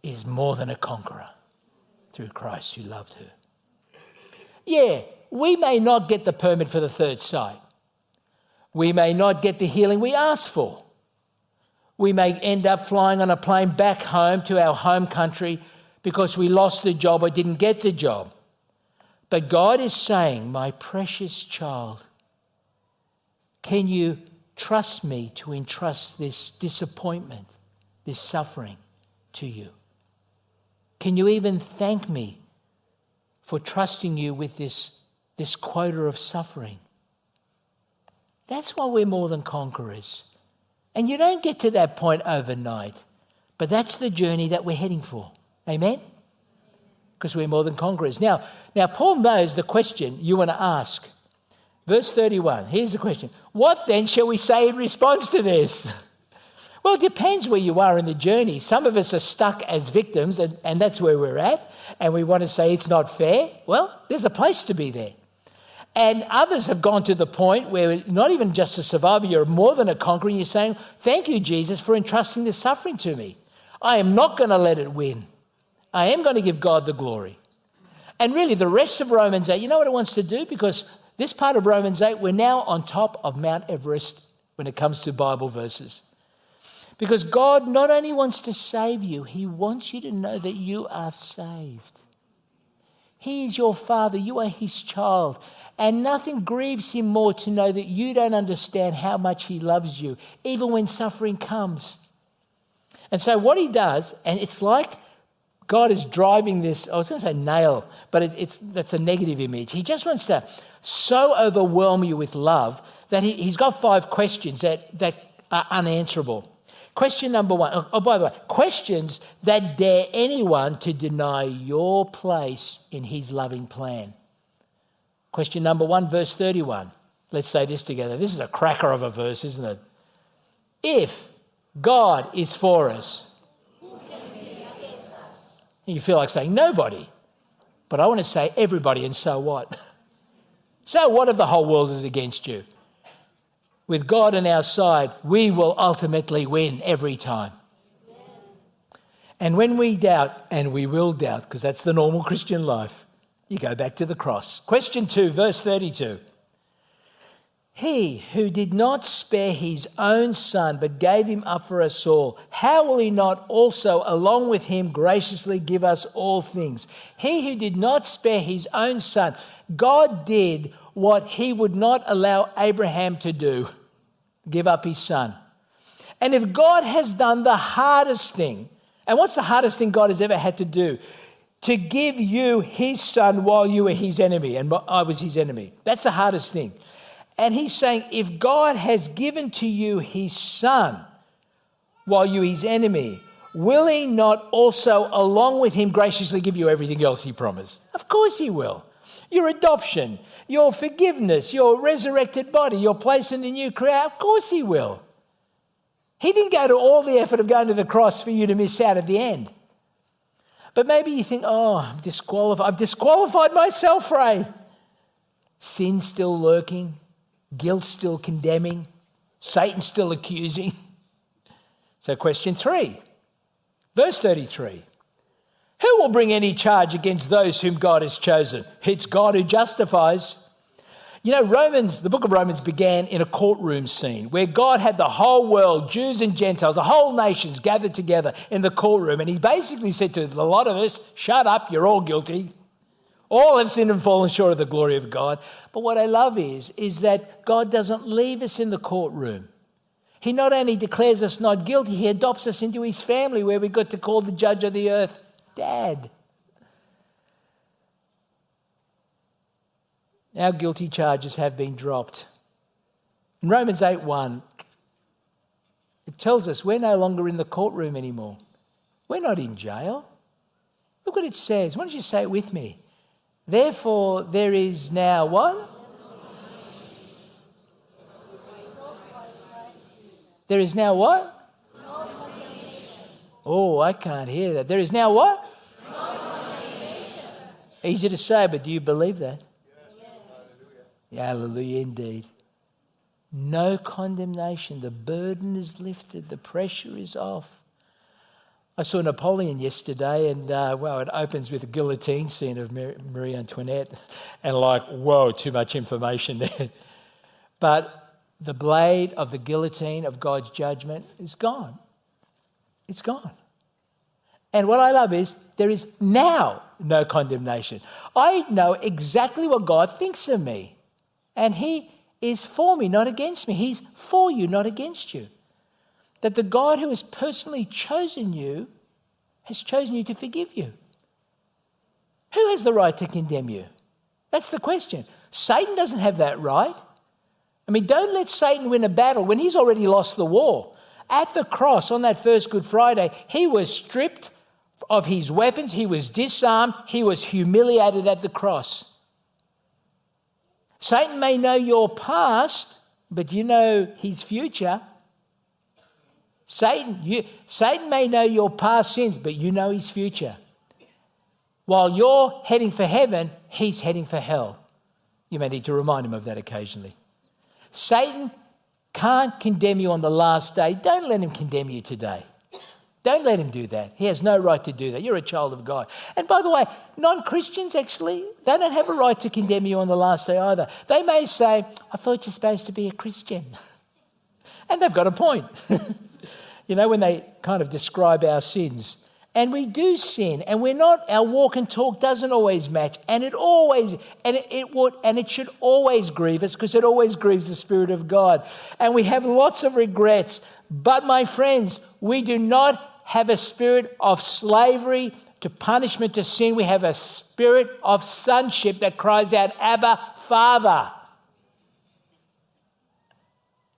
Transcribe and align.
is 0.01 0.25
more 0.25 0.55
than 0.55 0.71
a 0.71 0.75
conqueror 0.75 1.29
through 2.13 2.29
Christ 2.29 2.73
who 2.73 2.81
loved 2.81 3.13
her. 3.13 3.31
Yeah, 4.65 5.01
we 5.29 5.55
may 5.57 5.79
not 5.79 6.09
get 6.09 6.25
the 6.25 6.33
permit 6.33 6.69
for 6.69 6.79
the 6.79 6.89
third 6.89 7.21
site. 7.21 7.61
We 8.73 8.93
may 8.93 9.13
not 9.13 9.43
get 9.43 9.59
the 9.59 9.67
healing 9.67 9.99
we 9.99 10.15
ask 10.15 10.49
for 10.49 10.83
we 12.01 12.13
may 12.13 12.33
end 12.33 12.65
up 12.65 12.87
flying 12.87 13.21
on 13.21 13.29
a 13.29 13.37
plane 13.37 13.69
back 13.69 14.01
home 14.01 14.41
to 14.41 14.59
our 14.59 14.73
home 14.73 15.05
country 15.05 15.61
because 16.01 16.35
we 16.35 16.49
lost 16.49 16.81
the 16.81 16.95
job 16.95 17.21
or 17.21 17.29
didn't 17.29 17.59
get 17.59 17.81
the 17.81 17.91
job. 17.91 18.33
But 19.29 19.49
God 19.49 19.79
is 19.79 19.93
saying, 19.93 20.51
My 20.51 20.71
precious 20.71 21.43
child, 21.43 22.03
can 23.61 23.87
you 23.87 24.17
trust 24.55 25.03
me 25.03 25.31
to 25.35 25.53
entrust 25.53 26.17
this 26.17 26.49
disappointment, 26.49 27.45
this 28.03 28.19
suffering 28.19 28.77
to 29.33 29.45
you? 29.45 29.69
Can 30.99 31.17
you 31.17 31.27
even 31.27 31.59
thank 31.59 32.09
me 32.09 32.39
for 33.43 33.59
trusting 33.59 34.17
you 34.17 34.33
with 34.33 34.57
this, 34.57 35.01
this 35.37 35.55
quota 35.55 36.01
of 36.01 36.17
suffering? 36.17 36.79
That's 38.47 38.75
why 38.75 38.87
we're 38.87 39.05
more 39.05 39.29
than 39.29 39.43
conquerors. 39.43 40.30
And 40.93 41.09
you 41.09 41.17
don't 41.17 41.41
get 41.41 41.59
to 41.59 41.71
that 41.71 41.95
point 41.95 42.21
overnight, 42.25 43.03
but 43.57 43.69
that's 43.69 43.97
the 43.97 44.09
journey 44.09 44.49
that 44.49 44.65
we're 44.65 44.75
heading 44.75 45.01
for. 45.01 45.31
Amen? 45.67 45.99
Because 47.17 47.35
we're 47.35 47.47
more 47.47 47.63
than 47.63 47.75
conquerors. 47.75 48.19
Now, 48.19 48.43
now, 48.75 48.87
Paul 48.87 49.17
knows 49.17 49.55
the 49.55 49.63
question 49.63 50.17
you 50.21 50.37
want 50.37 50.49
to 50.49 50.61
ask. 50.61 51.07
Verse 51.87 52.11
31, 52.11 52.67
here's 52.67 52.91
the 52.93 52.97
question 52.97 53.29
What 53.51 53.85
then 53.87 54.05
shall 54.05 54.27
we 54.27 54.37
say 54.37 54.69
in 54.69 54.75
response 54.75 55.29
to 55.29 55.41
this? 55.41 55.87
Well, 56.83 56.95
it 56.95 57.01
depends 57.01 57.47
where 57.47 57.59
you 57.59 57.79
are 57.79 57.99
in 57.99 58.05
the 58.05 58.15
journey. 58.15 58.57
Some 58.57 58.87
of 58.87 58.97
us 58.97 59.13
are 59.13 59.19
stuck 59.19 59.61
as 59.63 59.89
victims, 59.89 60.39
and, 60.39 60.57
and 60.63 60.81
that's 60.81 60.99
where 60.99 61.19
we're 61.19 61.37
at, 61.37 61.71
and 61.99 62.11
we 62.11 62.23
want 62.23 62.41
to 62.41 62.49
say 62.49 62.73
it's 62.73 62.87
not 62.87 63.15
fair. 63.15 63.51
Well, 63.67 64.01
there's 64.09 64.25
a 64.25 64.31
place 64.31 64.63
to 64.63 64.73
be 64.73 64.89
there. 64.89 65.11
And 65.95 66.25
others 66.29 66.67
have 66.67 66.81
gone 66.81 67.03
to 67.03 67.15
the 67.15 67.27
point 67.27 67.69
where 67.69 68.01
not 68.07 68.31
even 68.31 68.53
just 68.53 68.77
a 68.77 68.83
survivor, 68.83 69.25
you're 69.25 69.45
more 69.45 69.75
than 69.75 69.89
a 69.89 69.95
conqueror. 69.95 70.29
You're 70.29 70.45
saying, 70.45 70.77
Thank 70.99 71.27
you, 71.27 71.39
Jesus, 71.39 71.81
for 71.81 71.95
entrusting 71.95 72.45
this 72.45 72.57
suffering 72.57 72.97
to 72.97 73.15
me. 73.15 73.37
I 73.81 73.97
am 73.97 74.15
not 74.15 74.37
going 74.37 74.51
to 74.51 74.57
let 74.57 74.77
it 74.77 74.91
win. 74.91 75.27
I 75.93 76.07
am 76.07 76.23
going 76.23 76.35
to 76.35 76.41
give 76.41 76.59
God 76.59 76.85
the 76.85 76.93
glory. 76.93 77.37
And 78.19 78.33
really, 78.33 78.55
the 78.55 78.67
rest 78.67 79.01
of 79.01 79.11
Romans 79.11 79.49
8, 79.49 79.61
you 79.61 79.67
know 79.67 79.79
what 79.79 79.87
it 79.87 79.93
wants 79.93 80.13
to 80.13 80.23
do? 80.23 80.45
Because 80.45 80.99
this 81.17 81.33
part 81.33 81.55
of 81.55 81.65
Romans 81.65 82.01
8, 82.01 82.19
we're 82.19 82.31
now 82.31 82.59
on 82.61 82.85
top 82.85 83.19
of 83.23 83.35
Mount 83.35 83.65
Everest 83.67 84.27
when 84.55 84.67
it 84.67 84.75
comes 84.75 85.01
to 85.01 85.11
Bible 85.11 85.49
verses. 85.49 86.03
Because 86.99 87.23
God 87.23 87.67
not 87.67 87.89
only 87.89 88.13
wants 88.13 88.41
to 88.41 88.53
save 88.53 89.01
you, 89.01 89.23
He 89.23 89.47
wants 89.47 89.91
you 89.91 90.01
to 90.01 90.11
know 90.11 90.37
that 90.37 90.53
you 90.53 90.87
are 90.87 91.11
saved. 91.11 92.00
He 93.21 93.45
is 93.45 93.55
your 93.55 93.75
Father, 93.75 94.17
you 94.17 94.39
are 94.39 94.49
His 94.49 94.81
child. 94.81 95.37
And 95.77 96.01
nothing 96.01 96.39
grieves 96.41 96.91
him 96.91 97.07
more 97.07 97.35
to 97.35 97.51
know 97.51 97.71
that 97.71 97.85
you 97.85 98.15
don't 98.15 98.33
understand 98.33 98.95
how 98.95 99.17
much 99.17 99.45
he 99.45 99.59
loves 99.59 100.01
you, 100.01 100.17
even 100.43 100.71
when 100.71 100.85
suffering 100.85 101.37
comes. 101.37 101.97
And 103.11 103.21
so, 103.21 103.37
what 103.37 103.57
he 103.57 103.67
does, 103.67 104.13
and 104.25 104.39
it's 104.39 104.61
like 104.61 104.93
God 105.67 105.91
is 105.91 106.03
driving 106.05 106.61
this, 106.61 106.87
I 106.87 106.97
was 106.97 107.09
going 107.09 107.21
to 107.21 107.27
say 107.27 107.33
nail, 107.33 107.87
but 108.09 108.23
it, 108.23 108.31
it's, 108.37 108.57
that's 108.57 108.93
a 108.93 108.99
negative 108.99 109.39
image. 109.39 109.71
He 109.71 109.83
just 109.83 110.05
wants 110.05 110.25
to 110.27 110.43
so 110.81 111.35
overwhelm 111.37 112.03
you 112.03 112.17
with 112.17 112.35
love 112.35 112.81
that 113.09 113.23
he, 113.23 113.33
he's 113.33 113.57
got 113.57 113.79
five 113.79 114.09
questions 114.09 114.61
that, 114.61 114.97
that 114.97 115.15
are 115.51 115.65
unanswerable. 115.69 116.47
Question 116.93 117.31
number 117.31 117.55
one, 117.55 117.71
oh, 117.73 117.87
oh, 117.93 117.99
by 118.01 118.17
the 118.17 118.25
way, 118.25 118.33
questions 118.47 119.21
that 119.43 119.77
dare 119.77 120.07
anyone 120.11 120.77
to 120.79 120.91
deny 120.91 121.43
your 121.43 122.09
place 122.09 122.79
in 122.91 123.03
his 123.03 123.31
loving 123.31 123.65
plan. 123.65 124.13
Question 125.31 125.63
number 125.63 125.85
one, 125.85 126.09
verse 126.09 126.35
31. 126.35 126.91
Let's 127.31 127.47
say 127.47 127.65
this 127.65 127.83
together. 127.83 128.17
This 128.17 128.33
is 128.33 128.39
a 128.39 128.47
cracker 128.47 128.91
of 128.91 129.03
a 129.03 129.09
verse, 129.09 129.45
isn't 129.45 129.63
it? 129.63 129.79
If 130.83 131.29
God 131.79 132.29
is 132.35 132.53
for 132.53 132.89
us, 132.89 133.45
who 133.79 133.97
can 134.09 134.19
be 134.33 134.49
against 134.49 135.13
us, 135.13 135.63
you 135.85 136.01
feel 136.01 136.17
like 136.17 136.29
saying 136.29 136.53
nobody. 136.53 137.07
But 137.87 138.01
I 138.01 138.07
want 138.07 138.19
to 138.19 138.25
say 138.25 138.51
everybody, 138.57 139.05
and 139.05 139.15
so 139.15 139.39
what? 139.39 139.79
so 140.83 141.07
what 141.07 141.29
if 141.29 141.37
the 141.37 141.45
whole 141.45 141.65
world 141.65 141.89
is 141.89 142.03
against 142.03 142.47
you? 142.47 142.65
With 143.91 144.07
God 144.07 144.35
on 144.35 144.47
our 144.47 144.63
side, 144.63 145.11
we 145.21 145.51
will 145.51 145.75
ultimately 145.77 146.45
win 146.45 146.81
every 146.85 147.17
time. 147.17 147.51
And 149.37 149.57
when 149.57 149.75
we 149.75 149.97
doubt, 149.97 150.45
and 150.49 150.71
we 150.71 150.85
will 150.85 151.11
doubt, 151.11 151.41
because 151.41 151.61
that's 151.61 151.83
the 151.83 151.91
normal 151.91 152.23
Christian 152.23 152.65
life, 152.65 153.05
you 153.49 153.57
go 153.57 153.75
back 153.75 153.97
to 153.97 154.05
the 154.05 154.15
cross. 154.15 154.61
Question 154.61 155.07
2, 155.07 155.31
verse 155.31 155.59
32. 155.59 156.19
He 157.73 158.19
who 158.31 158.49
did 158.49 158.73
not 158.73 159.05
spare 159.05 159.51
his 159.51 159.89
own 159.97 160.31
son, 160.31 160.77
but 160.79 160.97
gave 160.97 161.27
him 161.27 161.43
up 161.45 161.65
for 161.65 161.81
us 161.81 162.07
all, 162.07 162.39
how 162.49 162.85
will 162.85 162.99
he 162.99 163.11
not 163.11 163.43
also, 163.49 164.03
along 164.05 164.47
with 164.47 164.63
him, 164.63 164.93
graciously 164.93 165.59
give 165.59 165.83
us 165.83 166.05
all 166.13 166.41
things? 166.41 166.87
He 167.17 167.45
who 167.45 167.57
did 167.57 167.75
not 167.75 168.07
spare 168.07 168.39
his 168.39 168.69
own 168.73 169.01
son, 169.01 169.35
God 169.75 170.23
did 170.23 170.71
what 170.93 171.27
he 171.27 171.51
would 171.51 171.75
not 171.75 172.03
allow 172.05 172.51
Abraham 172.55 173.17
to 173.17 173.33
do 173.33 173.67
give 174.51 174.67
up 174.67 174.85
his 174.85 174.97
son. 174.97 175.33
And 176.19 176.35
if 176.35 176.53
God 176.53 176.83
has 176.83 177.13
done 177.13 177.43
the 177.43 177.55
hardest 177.55 178.35
thing, 178.35 178.69
and 179.07 179.17
what's 179.17 179.35
the 179.35 179.41
hardest 179.41 179.79
thing 179.79 179.91
God 179.91 180.09
has 180.09 180.21
ever 180.21 180.37
had 180.37 180.57
to 180.57 180.65
do? 180.65 180.99
To 181.61 181.77
give 181.77 182.15
you 182.15 182.59
his 182.59 183.01
son 183.01 183.43
while 183.43 183.67
you 183.67 183.83
were 183.83 183.93
his 183.93 184.19
enemy, 184.19 184.55
and 184.55 184.73
I 184.87 185.03
was 185.03 185.19
his 185.19 185.37
enemy. 185.37 185.73
That's 185.83 186.03
the 186.03 186.11
hardest 186.11 186.53
thing. 186.53 186.73
And 187.37 187.53
he's 187.53 187.73
saying, 187.73 188.03
if 188.11 188.39
God 188.39 188.75
has 188.75 189.07
given 189.07 189.49
to 189.51 189.67
you 189.67 189.99
his 189.99 190.35
son 190.35 191.03
while 192.05 192.25
you 192.25 192.41
his 192.41 192.63
enemy, 192.63 193.19
will 193.53 193.87
he 193.87 194.05
not 194.05 194.47
also, 194.51 195.09
along 195.11 195.59
with 195.59 195.73
him, 195.73 195.89
graciously 195.89 196.41
give 196.41 196.57
you 196.57 196.69
everything 196.69 197.03
else 197.03 197.23
he 197.23 197.33
promised? 197.33 197.83
Of 197.93 198.07
course 198.07 198.37
he 198.37 198.49
will. 198.49 198.85
Your 199.31 199.47
adoption, 199.47 200.19
your 200.47 200.71
forgiveness, 200.73 201.53
your 201.53 201.81
resurrected 201.81 202.51
body, 202.51 202.77
your 202.77 202.95
place 202.95 203.31
in 203.31 203.41
the 203.41 203.51
new 203.51 203.71
creation, 203.71 204.05
of 204.05 204.19
course 204.19 204.49
he 204.49 204.61
will. 204.61 205.01
He 206.19 206.33
didn't 206.33 206.51
go 206.51 206.67
to 206.67 206.75
all 206.75 207.01
the 207.01 207.17
effort 207.17 207.39
of 207.39 207.47
going 207.47 207.69
to 207.69 207.73
the 207.73 207.85
cross 207.85 208.21
for 208.21 208.29
you 208.29 208.45
to 208.45 208.55
miss 208.55 208.79
out 208.79 208.97
at 208.97 209.07
the 209.07 209.17
end. 209.17 209.49
But 210.73 210.85
maybe 210.85 211.11
you 211.11 211.23
think, 211.23 211.43
oh, 211.45 211.77
I'm 211.77 211.99
disqualified. 211.99 212.67
I've 212.67 212.77
disqualified 212.77 213.53
myself, 213.53 214.11
Ray. 214.11 214.45
Sin 215.59 216.01
still 216.01 216.39
lurking, 216.39 216.95
guilt 217.57 217.83
still 217.83 218.17
condemning, 218.17 218.87
Satan 219.39 219.81
still 219.81 220.11
accusing. 220.11 220.73
So, 221.99 222.15
question 222.15 222.55
three, 222.55 222.99
verse 223.95 224.19
33 224.19 224.83
Who 225.81 225.97
will 225.97 226.09
bring 226.09 226.31
any 226.31 226.53
charge 226.53 226.93
against 226.93 227.29
those 227.29 227.59
whom 227.59 227.75
God 227.75 228.03
has 228.03 228.19
chosen? 228.19 228.65
It's 228.83 229.07
God 229.07 229.33
who 229.33 229.43
justifies. 229.43 230.37
You 231.23 231.31
know, 231.31 231.43
Romans, 231.43 232.01
the 232.01 232.09
book 232.09 232.23
of 232.23 232.31
Romans 232.31 232.61
began 232.61 233.07
in 233.07 233.21
a 233.21 233.25
courtroom 233.25 233.87
scene 233.87 234.29
where 234.29 234.45
God 234.45 234.79
had 234.79 234.97
the 234.97 235.09
whole 235.09 235.47
world, 235.47 235.91
Jews 235.91 236.21
and 236.21 236.35
Gentiles, 236.35 236.75
the 236.75 236.83
whole 236.83 237.15
nations 237.15 237.59
gathered 237.59 237.93
together 237.93 238.33
in 238.51 238.61
the 238.61 238.71
courtroom. 238.71 239.19
And 239.19 239.29
he 239.29 239.39
basically 239.39 239.91
said 239.91 240.13
to 240.15 240.25
a 240.25 240.43
lot 240.43 240.67
of 240.67 240.77
us, 240.77 240.99
Shut 241.15 241.47
up, 241.47 241.71
you're 241.71 241.87
all 241.87 242.01
guilty. 242.01 242.53
All 243.29 243.57
have 243.57 243.71
sinned 243.71 243.89
and 243.89 244.03
fallen 244.03 244.29
short 244.29 244.51
of 244.51 244.57
the 244.57 244.65
glory 244.65 244.97
of 244.97 245.09
God. 245.09 245.39
But 245.71 245.81
what 245.81 245.97
I 245.97 246.05
love 246.05 246.37
is, 246.37 246.71
is 246.75 246.99
that 246.99 247.45
God 247.45 247.71
doesn't 247.71 248.05
leave 248.05 248.43
us 248.43 248.59
in 248.59 248.71
the 248.71 248.77
courtroom. 248.77 249.47
He 250.19 250.33
not 250.33 250.53
only 250.53 250.75
declares 250.75 251.23
us 251.23 251.39
not 251.39 251.65
guilty, 251.65 251.95
he 251.95 252.07
adopts 252.07 252.45
us 252.45 252.61
into 252.61 252.81
his 252.81 252.99
family 252.99 253.43
where 253.43 253.59
we 253.59 253.69
got 253.69 253.89
to 253.91 253.97
call 253.97 254.21
the 254.21 254.31
judge 254.31 254.63
of 254.63 254.73
the 254.73 254.91
earth 254.91 255.19
dad. 255.55 256.09
Our 260.35 260.53
guilty 260.53 260.87
charges 260.87 261.35
have 261.35 261.57
been 261.57 261.75
dropped. 261.75 262.25
In 263.43 263.49
Romans 263.49 263.81
8 263.81 264.01
1, 264.01 264.41
it 266.07 266.17
tells 266.17 266.47
us 266.47 266.63
we're 266.63 266.79
no 266.79 266.95
longer 266.95 267.27
in 267.27 267.37
the 267.37 267.45
courtroom 267.45 267.95
anymore. 267.95 268.37
We're 269.07 269.19
not 269.19 269.39
in 269.39 269.55
jail. 269.55 270.07
Look 271.05 271.15
what 271.15 271.25
it 271.25 271.35
says. 271.35 271.75
Why 271.75 271.83
don't 271.83 271.93
you 271.93 272.01
say 272.01 272.21
it 272.21 272.31
with 272.31 272.53
me? 272.53 272.77
Therefore, 273.47 274.23
there 274.23 274.53
is 274.53 274.91
now 274.91 275.25
what? 275.25 275.69
There 280.47 280.59
is 280.59 280.75
now 280.75 280.93
what? 280.93 281.40
Oh, 283.45 283.79
I 283.79 283.93
can't 283.93 284.29
hear 284.29 284.53
that. 284.55 284.67
There 284.67 284.79
is 284.79 284.91
now 284.91 285.13
what? 285.13 285.45
No 285.89 285.93
condemnation. 285.93 287.23
Easy 287.83 288.09
to 288.09 288.17
say, 288.17 288.47
but 288.47 288.63
do 288.63 288.71
you 288.71 288.79
believe 288.79 289.19
that? 289.19 289.41
Yes. 289.67 290.01
yes. 291.11 291.19
Hallelujah, 291.19 291.81
indeed. 291.81 292.25
No 293.31 293.77
condemnation. 293.77 294.81
The 294.81 294.91
burden 294.91 295.55
is 295.55 295.79
lifted, 295.79 296.29
the 296.29 296.37
pressure 296.37 296.97
is 296.97 297.15
off. 297.15 297.49
I 298.77 298.83
saw 298.83 299.01
Napoleon 299.01 299.59
yesterday, 299.59 300.29
and 300.29 300.49
uh, 300.49 300.75
well, 300.79 300.99
it 300.99 301.09
opens 301.13 301.51
with 301.51 301.63
a 301.63 301.67
guillotine 301.67 302.29
scene 302.29 302.57
of 302.57 302.71
Marie 302.71 303.35
Antoinette, 303.35 303.91
and 304.43 304.57
like, 304.57 304.83
whoa, 304.87 305.31
too 305.31 305.51
much 305.51 305.75
information 305.75 306.39
there. 306.39 306.69
but 307.59 308.17
the 308.39 308.53
blade 308.53 309.13
of 309.13 309.29
the 309.29 309.37
guillotine 309.37 310.05
of 310.05 310.19
God's 310.19 310.49
judgment 310.49 311.05
is 311.19 311.35
gone. 311.35 311.77
It's 312.87 313.01
gone. 313.01 313.31
And 314.53 314.67
what 314.67 314.79
I 314.79 314.91
love 314.91 315.13
is 315.13 315.35
there 315.57 315.69
is 315.69 315.87
now 316.01 316.63
no 316.79 317.05
condemnation. 317.05 317.81
I 318.15 318.45
know 318.49 318.73
exactly 318.73 319.47
what 319.47 319.65
God 319.65 319.91
thinks 319.97 320.27
of 320.27 320.41
me. 320.41 320.75
And 321.35 321.55
He 321.55 321.91
is 322.21 322.45
for 322.45 322.75
me, 322.75 322.89
not 322.89 323.07
against 323.07 323.47
me. 323.47 323.53
He's 323.53 323.81
for 323.95 324.31
you, 324.31 324.47
not 324.47 324.65
against 324.65 325.13
you. 325.13 325.27
That 326.21 326.35
the 326.35 326.43
God 326.43 326.79
who 326.79 326.89
has 326.89 327.03
personally 327.03 327.65
chosen 327.65 328.33
you 328.33 328.67
has 329.43 329.61
chosen 329.61 329.95
you 329.95 330.03
to 330.03 330.13
forgive 330.13 330.55
you. 330.55 330.71
Who 332.33 332.49
has 332.49 332.63
the 332.63 332.73
right 332.73 332.95
to 332.97 333.07
condemn 333.07 333.49
you? 333.49 333.65
That's 334.31 334.51
the 334.51 334.59
question. 334.59 335.05
Satan 335.31 335.75
doesn't 335.75 335.99
have 335.99 336.17
that 336.17 336.39
right. 336.39 336.75
I 337.67 337.71
mean, 337.71 337.85
don't 337.85 338.13
let 338.13 338.29
Satan 338.29 338.69
win 338.69 338.83
a 338.83 338.89
battle 338.89 339.25
when 339.25 339.39
he's 339.39 339.55
already 339.55 339.87
lost 339.87 340.15
the 340.15 340.25
war. 340.25 340.75
At 341.11 341.33
the 341.33 341.43
cross 341.43 341.91
on 341.91 342.03
that 342.03 342.23
first 342.23 342.49
Good 342.49 342.65
Friday, 342.65 343.11
he 343.27 343.45
was 343.45 343.71
stripped 343.71 344.31
of 344.89 345.05
his 345.05 345.29
weapons, 345.29 345.73
he 345.73 345.85
was 345.85 346.09
disarmed, 346.09 346.73
he 346.87 347.03
was 347.03 347.23
humiliated 347.23 348.07
at 348.07 348.21
the 348.21 348.29
cross. 348.29 348.85
Satan 350.79 351.19
may 351.19 351.37
know 351.37 351.53
your 351.53 351.89
past, 351.89 352.75
but 353.11 353.31
you 353.31 353.43
know 353.43 353.87
his 353.97 354.23
future. 354.23 354.81
Satan, 356.47 356.99
you, 357.03 357.23
Satan 357.45 357.89
may 357.89 358.07
know 358.07 358.23
your 358.23 358.49
past 358.49 358.93
sins, 358.93 359.17
but 359.17 359.35
you 359.35 359.51
know 359.51 359.69
his 359.69 359.89
future. 359.89 360.37
While 361.65 361.91
you're 361.91 362.41
heading 362.43 362.71
for 362.71 362.85
heaven, 362.85 363.31
he's 363.49 363.79
heading 363.79 364.05
for 364.05 364.19
hell. 364.19 364.57
You 365.29 365.39
may 365.39 365.49
need 365.49 365.65
to 365.65 365.73
remind 365.73 366.05
him 366.05 366.13
of 366.13 366.25
that 366.25 366.37
occasionally. 366.37 366.95
Satan 367.71 368.31
can't 368.93 369.39
condemn 369.39 369.79
you 369.79 369.91
on 369.91 370.01
the 370.01 370.09
last 370.09 370.55
day. 370.55 370.73
Don't 370.73 371.07
let 371.07 371.21
him 371.21 371.31
condemn 371.31 371.69
you 371.69 371.81
today. 371.81 372.23
Don't 373.03 373.25
let 373.25 373.39
him 373.39 373.49
do 373.49 373.65
that. 373.67 373.93
He 373.95 374.05
has 374.05 374.21
no 374.21 374.37
right 374.37 374.63
to 374.63 374.71
do 374.71 374.91
that. 374.91 375.01
You're 375.01 375.15
a 375.15 375.21
child 375.21 375.53
of 375.53 375.65
God. 375.65 375.87
And 376.15 376.27
by 376.27 376.43
the 376.43 376.51
way, 376.51 376.65
non 376.97 377.23
Christians 377.23 377.73
actually, 377.73 378.25
they 378.45 378.57
don't 378.57 378.71
have 378.71 378.89
a 378.89 378.93
right 378.93 379.19
to 379.21 379.29
condemn 379.29 379.65
you 379.65 379.79
on 379.79 379.87
the 379.87 379.97
last 379.97 380.27
day 380.27 380.37
either. 380.37 380.67
They 380.87 381.01
may 381.01 381.25
say, 381.25 381.65
I 381.91 381.97
thought 381.97 382.25
you're 382.25 382.33
supposed 382.33 382.67
to 382.67 382.71
be 382.71 382.87
a 382.87 382.91
Christian. 382.91 383.45
And 384.69 384.81
they've 384.81 384.93
got 384.93 385.05
a 385.05 385.11
point. 385.11 385.45
you 386.67 386.75
know, 386.77 386.87
when 386.87 387.01
they 387.01 387.25
kind 387.41 387.61
of 387.61 387.69
describe 387.69 388.23
our 388.23 388.39
sins. 388.39 389.00
And 389.33 389.53
we 389.53 389.65
do 389.65 389.95
sin, 389.95 390.41
and 390.41 390.61
we're 390.61 390.73
not, 390.73 391.09
our 391.09 391.23
walk 391.23 391.55
and 391.55 391.69
talk 391.69 392.01
doesn't 392.01 392.33
always 392.33 392.69
match. 392.69 392.97
And 393.07 393.23
it 393.23 393.33
always, 393.33 393.93
and 394.25 394.35
it, 394.35 394.45
it 394.51 394.75
would, 394.75 394.93
and 395.05 395.17
it 395.17 395.29
should 395.29 395.47
always 395.61 396.09
grieve 396.09 396.43
us 396.43 396.53
because 396.53 396.75
it 396.75 396.83
always 396.83 397.15
grieves 397.15 397.47
the 397.47 397.55
Spirit 397.55 397.91
of 397.91 398.09
God. 398.09 398.45
And 398.77 398.93
we 398.93 399.03
have 399.03 399.23
lots 399.23 399.63
of 399.63 399.77
regrets. 399.77 400.41
But 400.69 401.05
my 401.05 401.23
friends, 401.23 401.79
we 402.01 402.21
do 402.21 402.37
not 402.37 403.01
have 403.05 403.29
a 403.29 403.37
spirit 403.37 403.95
of 404.01 404.21
slavery 404.21 405.13
to 405.39 405.49
punishment 405.49 406.15
to 406.15 406.23
sin. 406.23 406.55
We 406.55 406.63
have 406.63 406.83
a 406.83 406.93
spirit 406.93 407.79
of 407.83 408.03
sonship 408.03 408.79
that 408.79 408.97
cries 408.97 409.33
out, 409.33 409.53
Abba, 409.61 409.97
Father. 410.17 410.91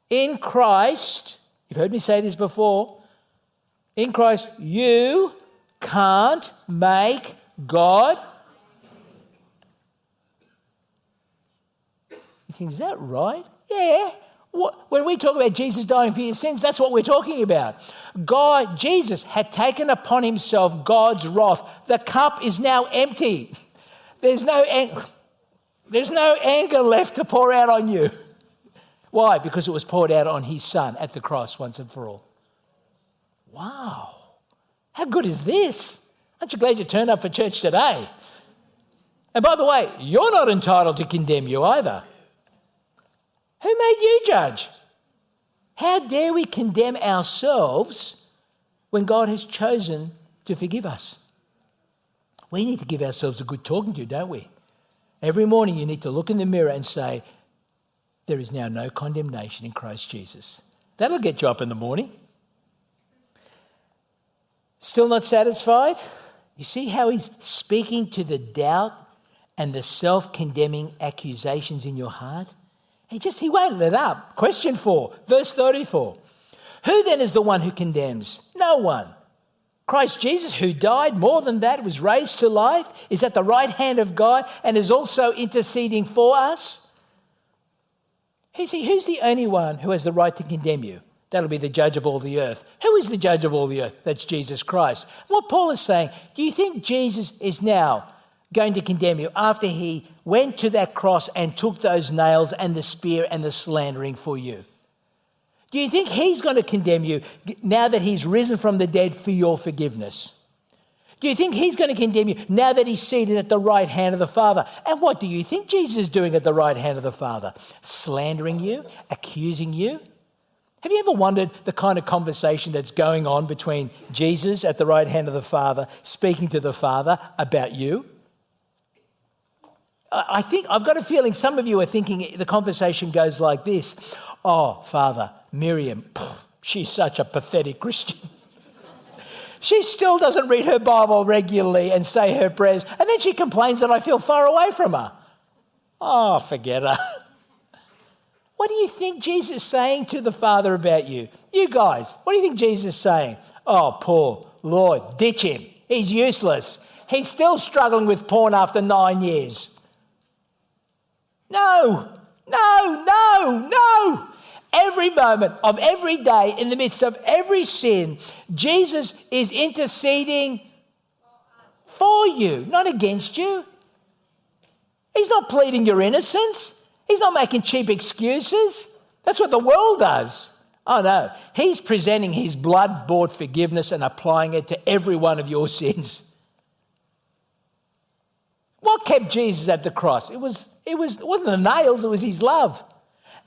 In 0.09 0.39
Christ, 0.39 1.37
you've 1.69 1.77
heard 1.77 1.91
me 1.91 1.99
say 1.99 2.21
this 2.21 2.35
before, 2.35 3.01
in 3.95 4.11
Christ, 4.11 4.49
you 4.59 5.31
can't 5.83 6.51
make 6.67 7.35
God. 7.67 8.17
You 12.09 12.53
think, 12.53 12.71
is 12.71 12.77
that 12.79 12.99
right? 12.99 13.45
Yeah. 13.69 14.11
When 14.89 15.05
we 15.05 15.17
talk 15.17 15.35
about 15.35 15.53
Jesus 15.53 15.83
dying 15.83 16.11
for 16.13 16.21
your 16.21 16.35
sins, 16.35 16.61
that's 16.61 16.79
what 16.79 16.91
we're 16.91 17.01
talking 17.01 17.41
about. 17.41 17.75
God, 18.23 18.77
Jesus, 18.77 19.23
had 19.23 19.51
taken 19.51 19.89
upon 19.89 20.23
himself 20.23 20.85
God's 20.85 21.27
wrath. 21.27 21.63
The 21.87 21.97
cup 21.97 22.43
is 22.43 22.59
now 22.59 22.85
empty. 22.85 23.53
There's 24.21 24.43
no, 24.43 24.61
ang- 24.61 25.01
there's 25.89 26.11
no 26.11 26.35
anger 26.41 26.81
left 26.81 27.15
to 27.15 27.25
pour 27.25 27.51
out 27.51 27.69
on 27.69 27.87
you. 27.87 28.11
Why? 29.09 29.39
Because 29.39 29.67
it 29.67 29.71
was 29.71 29.83
poured 29.83 30.11
out 30.11 30.27
on 30.27 30.43
his 30.43 30.63
son 30.63 30.95
at 30.99 31.13
the 31.13 31.21
cross 31.21 31.57
once 31.57 31.79
and 31.79 31.89
for 31.89 32.07
all. 32.07 32.23
Wow. 33.51 34.22
How 34.93 35.05
good 35.05 35.25
is 35.25 35.43
this? 35.43 35.99
Aren't 36.39 36.53
you 36.53 36.59
glad 36.59 36.79
you 36.79 36.85
turned 36.85 37.09
up 37.09 37.21
for 37.21 37.29
church 37.29 37.61
today? 37.61 38.09
And 39.33 39.43
by 39.43 39.55
the 39.55 39.65
way, 39.65 39.89
you're 39.99 40.31
not 40.31 40.49
entitled 40.49 40.97
to 40.97 41.05
condemn 41.05 41.47
you 41.47 41.63
either. 41.63 42.03
Who 43.63 43.69
made 43.69 43.97
you 44.01 44.21
judge? 44.25 44.69
How 45.75 45.99
dare 45.99 46.33
we 46.33 46.45
condemn 46.45 46.95
ourselves 46.97 48.27
when 48.91 49.05
God 49.05 49.29
has 49.29 49.45
chosen 49.45 50.11
to 50.45 50.55
forgive 50.55 50.85
us? 50.85 51.17
We 52.51 52.65
need 52.65 52.79
to 52.79 52.85
give 52.85 53.01
ourselves 53.01 53.41
a 53.41 53.45
good 53.45 53.63
talking 53.63 53.93
to, 53.93 54.05
don't 54.05 54.29
we? 54.29 54.47
Every 55.23 55.45
morning 55.45 55.77
you 55.77 55.85
need 55.87 56.03
to 56.03 56.11
look 56.11 56.29
in 56.29 56.37
the 56.37 56.45
mirror 56.45 56.69
and 56.69 56.85
say, 56.85 57.23
There 58.27 58.39
is 58.39 58.51
now 58.51 58.67
no 58.67 58.89
condemnation 58.91 59.65
in 59.65 59.71
Christ 59.71 60.09
Jesus. 60.09 60.61
That'll 60.97 61.17
get 61.17 61.41
you 61.41 61.47
up 61.47 61.61
in 61.61 61.69
the 61.69 61.75
morning. 61.75 62.11
Still 64.83 65.07
not 65.07 65.23
satisfied? 65.23 65.95
You 66.57 66.65
see 66.65 66.89
how 66.89 67.07
he's 67.07 67.31
speaking 67.39 68.09
to 68.11 68.23
the 68.25 68.37
doubt 68.37 68.91
and 69.57 69.71
the 69.73 69.81
self 69.81 70.33
condemning 70.33 70.93
accusations 70.99 71.85
in 71.85 71.95
your 71.95 72.09
heart? 72.09 72.53
He 73.07 73.17
just, 73.17 73.39
he 73.39 73.49
won't 73.49 73.79
let 73.79 73.93
up. 73.93 74.35
Question 74.35 74.75
four, 74.75 75.15
verse 75.25 75.53
34. 75.53 76.17
Who 76.83 77.03
then 77.03 77.21
is 77.21 77.31
the 77.31 77.41
one 77.41 77.61
who 77.61 77.71
condemns? 77.71 78.51
No 78.57 78.75
one. 78.75 79.07
Christ 79.85 80.19
Jesus, 80.19 80.53
who 80.53 80.73
died, 80.73 81.15
more 81.15 81.41
than 81.41 81.61
that, 81.61 81.81
was 81.81 82.01
raised 82.01 82.39
to 82.39 82.49
life, 82.49 82.91
is 83.09 83.23
at 83.23 83.33
the 83.33 83.43
right 83.43 83.69
hand 83.69 83.99
of 83.99 84.15
God, 84.15 84.43
and 84.65 84.77
is 84.77 84.91
also 84.91 85.31
interceding 85.31 86.03
for 86.03 86.35
us. 86.35 86.85
Who's, 88.57 88.71
he, 88.71 88.85
who's 88.85 89.05
the 89.05 89.21
only 89.21 89.47
one 89.47 89.77
who 89.77 89.91
has 89.91 90.03
the 90.03 90.11
right 90.11 90.35
to 90.35 90.43
condemn 90.43 90.83
you? 90.83 90.99
That'll 91.33 91.49
be 91.49 91.57
the 91.57 91.67
judge 91.67 91.97
of 91.97 92.05
all 92.05 92.19
the 92.19 92.39
earth. 92.39 92.63
Who 92.83 92.95
is 92.95 93.09
the 93.09 93.17
judge 93.17 93.43
of 93.43 93.55
all 93.55 93.65
the 93.65 93.81
earth? 93.81 93.95
That's 94.03 94.23
Jesus 94.23 94.61
Christ. 94.61 95.07
What 95.29 95.49
Paul 95.49 95.71
is 95.71 95.81
saying, 95.81 96.11
do 96.35 96.43
you 96.43 96.51
think 96.51 96.83
Jesus 96.83 97.33
is 97.41 97.59
now 97.59 98.07
going 98.53 98.73
to 98.73 98.81
condemn 98.81 99.19
you 99.19 99.29
after 99.35 99.65
he 99.65 100.07
went 100.25 100.59
to 100.59 100.69
that 100.69 100.93
cross 100.93 101.29
and 101.29 101.57
took 101.57 101.79
those 101.79 102.11
nails 102.11 102.53
and 102.53 102.75
the 102.75 102.83
spear 102.83 103.25
and 103.31 103.43
the 103.43 103.51
slandering 103.51 104.13
for 104.13 104.37
you? 104.37 104.63
Do 105.71 105.79
you 105.79 105.89
think 105.89 106.07
he's 106.07 106.39
going 106.39 106.57
to 106.57 106.61
condemn 106.61 107.03
you 107.03 107.21
now 107.63 107.87
that 107.87 108.03
he's 108.03 108.27
risen 108.27 108.59
from 108.59 108.77
the 108.77 108.85
dead 108.85 109.15
for 109.15 109.31
your 109.31 109.57
forgiveness? 109.57 110.39
Do 111.19 111.29
you 111.29 111.35
think 111.35 111.55
he's 111.55 111.75
going 111.75 111.89
to 111.89 111.99
condemn 111.99 112.27
you 112.27 112.45
now 112.47 112.73
that 112.73 112.85
he's 112.85 113.01
seated 113.01 113.37
at 113.37 113.49
the 113.49 113.57
right 113.57 113.87
hand 113.87 114.13
of 114.13 114.19
the 114.19 114.27
Father? 114.27 114.67
And 114.85 115.01
what 115.01 115.19
do 115.19 115.25
you 115.25 115.43
think 115.43 115.67
Jesus 115.67 115.97
is 115.97 116.09
doing 116.09 116.35
at 116.35 116.43
the 116.43 116.53
right 116.53 116.77
hand 116.77 116.99
of 116.99 117.03
the 117.03 117.11
Father? 117.11 117.55
Slandering 117.81 118.59
you, 118.59 118.85
accusing 119.09 119.73
you? 119.73 119.99
Have 120.83 120.91
you 120.91 120.99
ever 120.99 121.13
wondered 121.13 121.49
the 121.63 121.71
kind 121.71 121.97
of 121.97 122.05
conversation 122.05 122.73
that's 122.73 122.91
going 122.91 123.25
on 123.25 123.45
between 123.47 123.89
Jesus 124.11 124.65
at 124.65 124.77
the 124.77 124.85
right 124.85 125.07
hand 125.07 125.29
of 125.29 125.33
the 125.33 125.41
Father, 125.41 125.87
speaking 126.01 126.49
to 126.49 126.59
the 126.59 126.73
Father 126.73 127.17
about 127.39 127.71
you? 127.71 128.05
I 130.11 130.41
think 130.41 130.67
I've 130.69 130.83
got 130.83 130.97
a 130.97 131.01
feeling 131.01 131.33
some 131.33 131.57
of 131.57 131.67
you 131.67 131.79
are 131.79 131.85
thinking 131.85 132.35
the 132.37 132.45
conversation 132.45 133.11
goes 133.11 133.39
like 133.39 133.63
this 133.63 133.95
Oh, 134.43 134.81
Father, 134.81 135.31
Miriam, 135.53 136.03
she's 136.61 136.89
such 136.89 137.17
a 137.17 137.23
pathetic 137.23 137.79
Christian. 137.79 138.17
she 139.61 139.83
still 139.83 140.17
doesn't 140.17 140.49
read 140.49 140.65
her 140.65 140.79
Bible 140.79 141.23
regularly 141.23 141.93
and 141.93 142.05
say 142.05 142.33
her 142.33 142.49
prayers, 142.49 142.85
and 142.99 143.07
then 143.07 143.19
she 143.21 143.31
complains 143.31 143.79
that 143.79 143.89
I 143.89 144.01
feel 144.01 144.19
far 144.19 144.45
away 144.47 144.71
from 144.71 144.91
her. 144.91 145.13
Oh, 146.01 146.39
forget 146.39 146.83
her. 146.83 146.97
What 148.63 148.69
do 148.69 148.75
you 148.75 148.87
think 148.87 149.21
Jesus 149.21 149.57
is 149.57 149.63
saying 149.63 150.05
to 150.05 150.21
the 150.21 150.31
Father 150.31 150.73
about 150.73 151.05
you? 151.05 151.27
You 151.51 151.67
guys, 151.67 152.15
what 152.23 152.31
do 152.31 152.37
you 152.37 152.43
think 152.43 152.57
Jesus 152.57 152.95
is 152.95 153.01
saying? 153.01 153.35
Oh, 153.67 153.97
Paul, 153.99 154.49
Lord, 154.61 155.17
ditch 155.17 155.41
him. 155.41 155.65
He's 155.89 156.09
useless. 156.09 156.79
He's 157.09 157.27
still 157.27 157.57
struggling 157.57 158.05
with 158.05 158.25
porn 158.25 158.53
after 158.53 158.81
nine 158.81 159.21
years. 159.21 159.77
No, 161.49 162.07
no, 162.47 163.03
no, 163.05 163.67
no 163.67 164.27
every 164.71 165.09
moment 165.09 165.55
of 165.61 165.77
every 165.79 166.23
day, 166.23 166.55
in 166.57 166.69
the 166.69 166.77
midst 166.77 167.03
of 167.03 167.17
every 167.25 167.65
sin, 167.65 168.17
Jesus 168.55 169.27
is 169.29 169.51
interceding 169.51 170.61
for 171.83 172.27
you, 172.27 172.65
not 172.69 172.87
against 172.87 173.37
you. 173.37 173.65
He's 175.13 175.27
not 175.27 175.49
pleading 175.49 175.85
your 175.85 176.01
innocence. 176.01 176.79
He's 177.07 177.19
not 177.19 177.33
making 177.33 177.63
cheap 177.63 177.89
excuses. 177.89 178.87
That's 179.23 179.39
what 179.39 179.51
the 179.51 179.59
world 179.59 179.99
does. 179.99 180.49
Oh 180.85 181.01
no, 181.01 181.31
he's 181.53 181.79
presenting 181.79 182.33
his 182.33 182.55
blood 182.55 183.07
bought 183.07 183.31
forgiveness 183.31 183.91
and 183.91 184.03
applying 184.03 184.53
it 184.53 184.67
to 184.67 184.89
every 184.89 185.15
one 185.15 185.39
of 185.39 185.47
your 185.47 185.67
sins. 185.79 186.29
What 188.79 189.05
kept 189.05 189.31
Jesus 189.31 189.69
at 189.69 189.83
the 189.83 189.91
cross? 189.91 190.29
It, 190.29 190.37
was, 190.37 190.67
it, 190.85 190.97
was, 190.97 191.21
it 191.21 191.25
wasn't 191.25 191.63
the 191.63 191.75
nails, 191.75 192.03
it 192.03 192.09
was 192.09 192.21
his 192.21 192.41
love. 192.41 192.83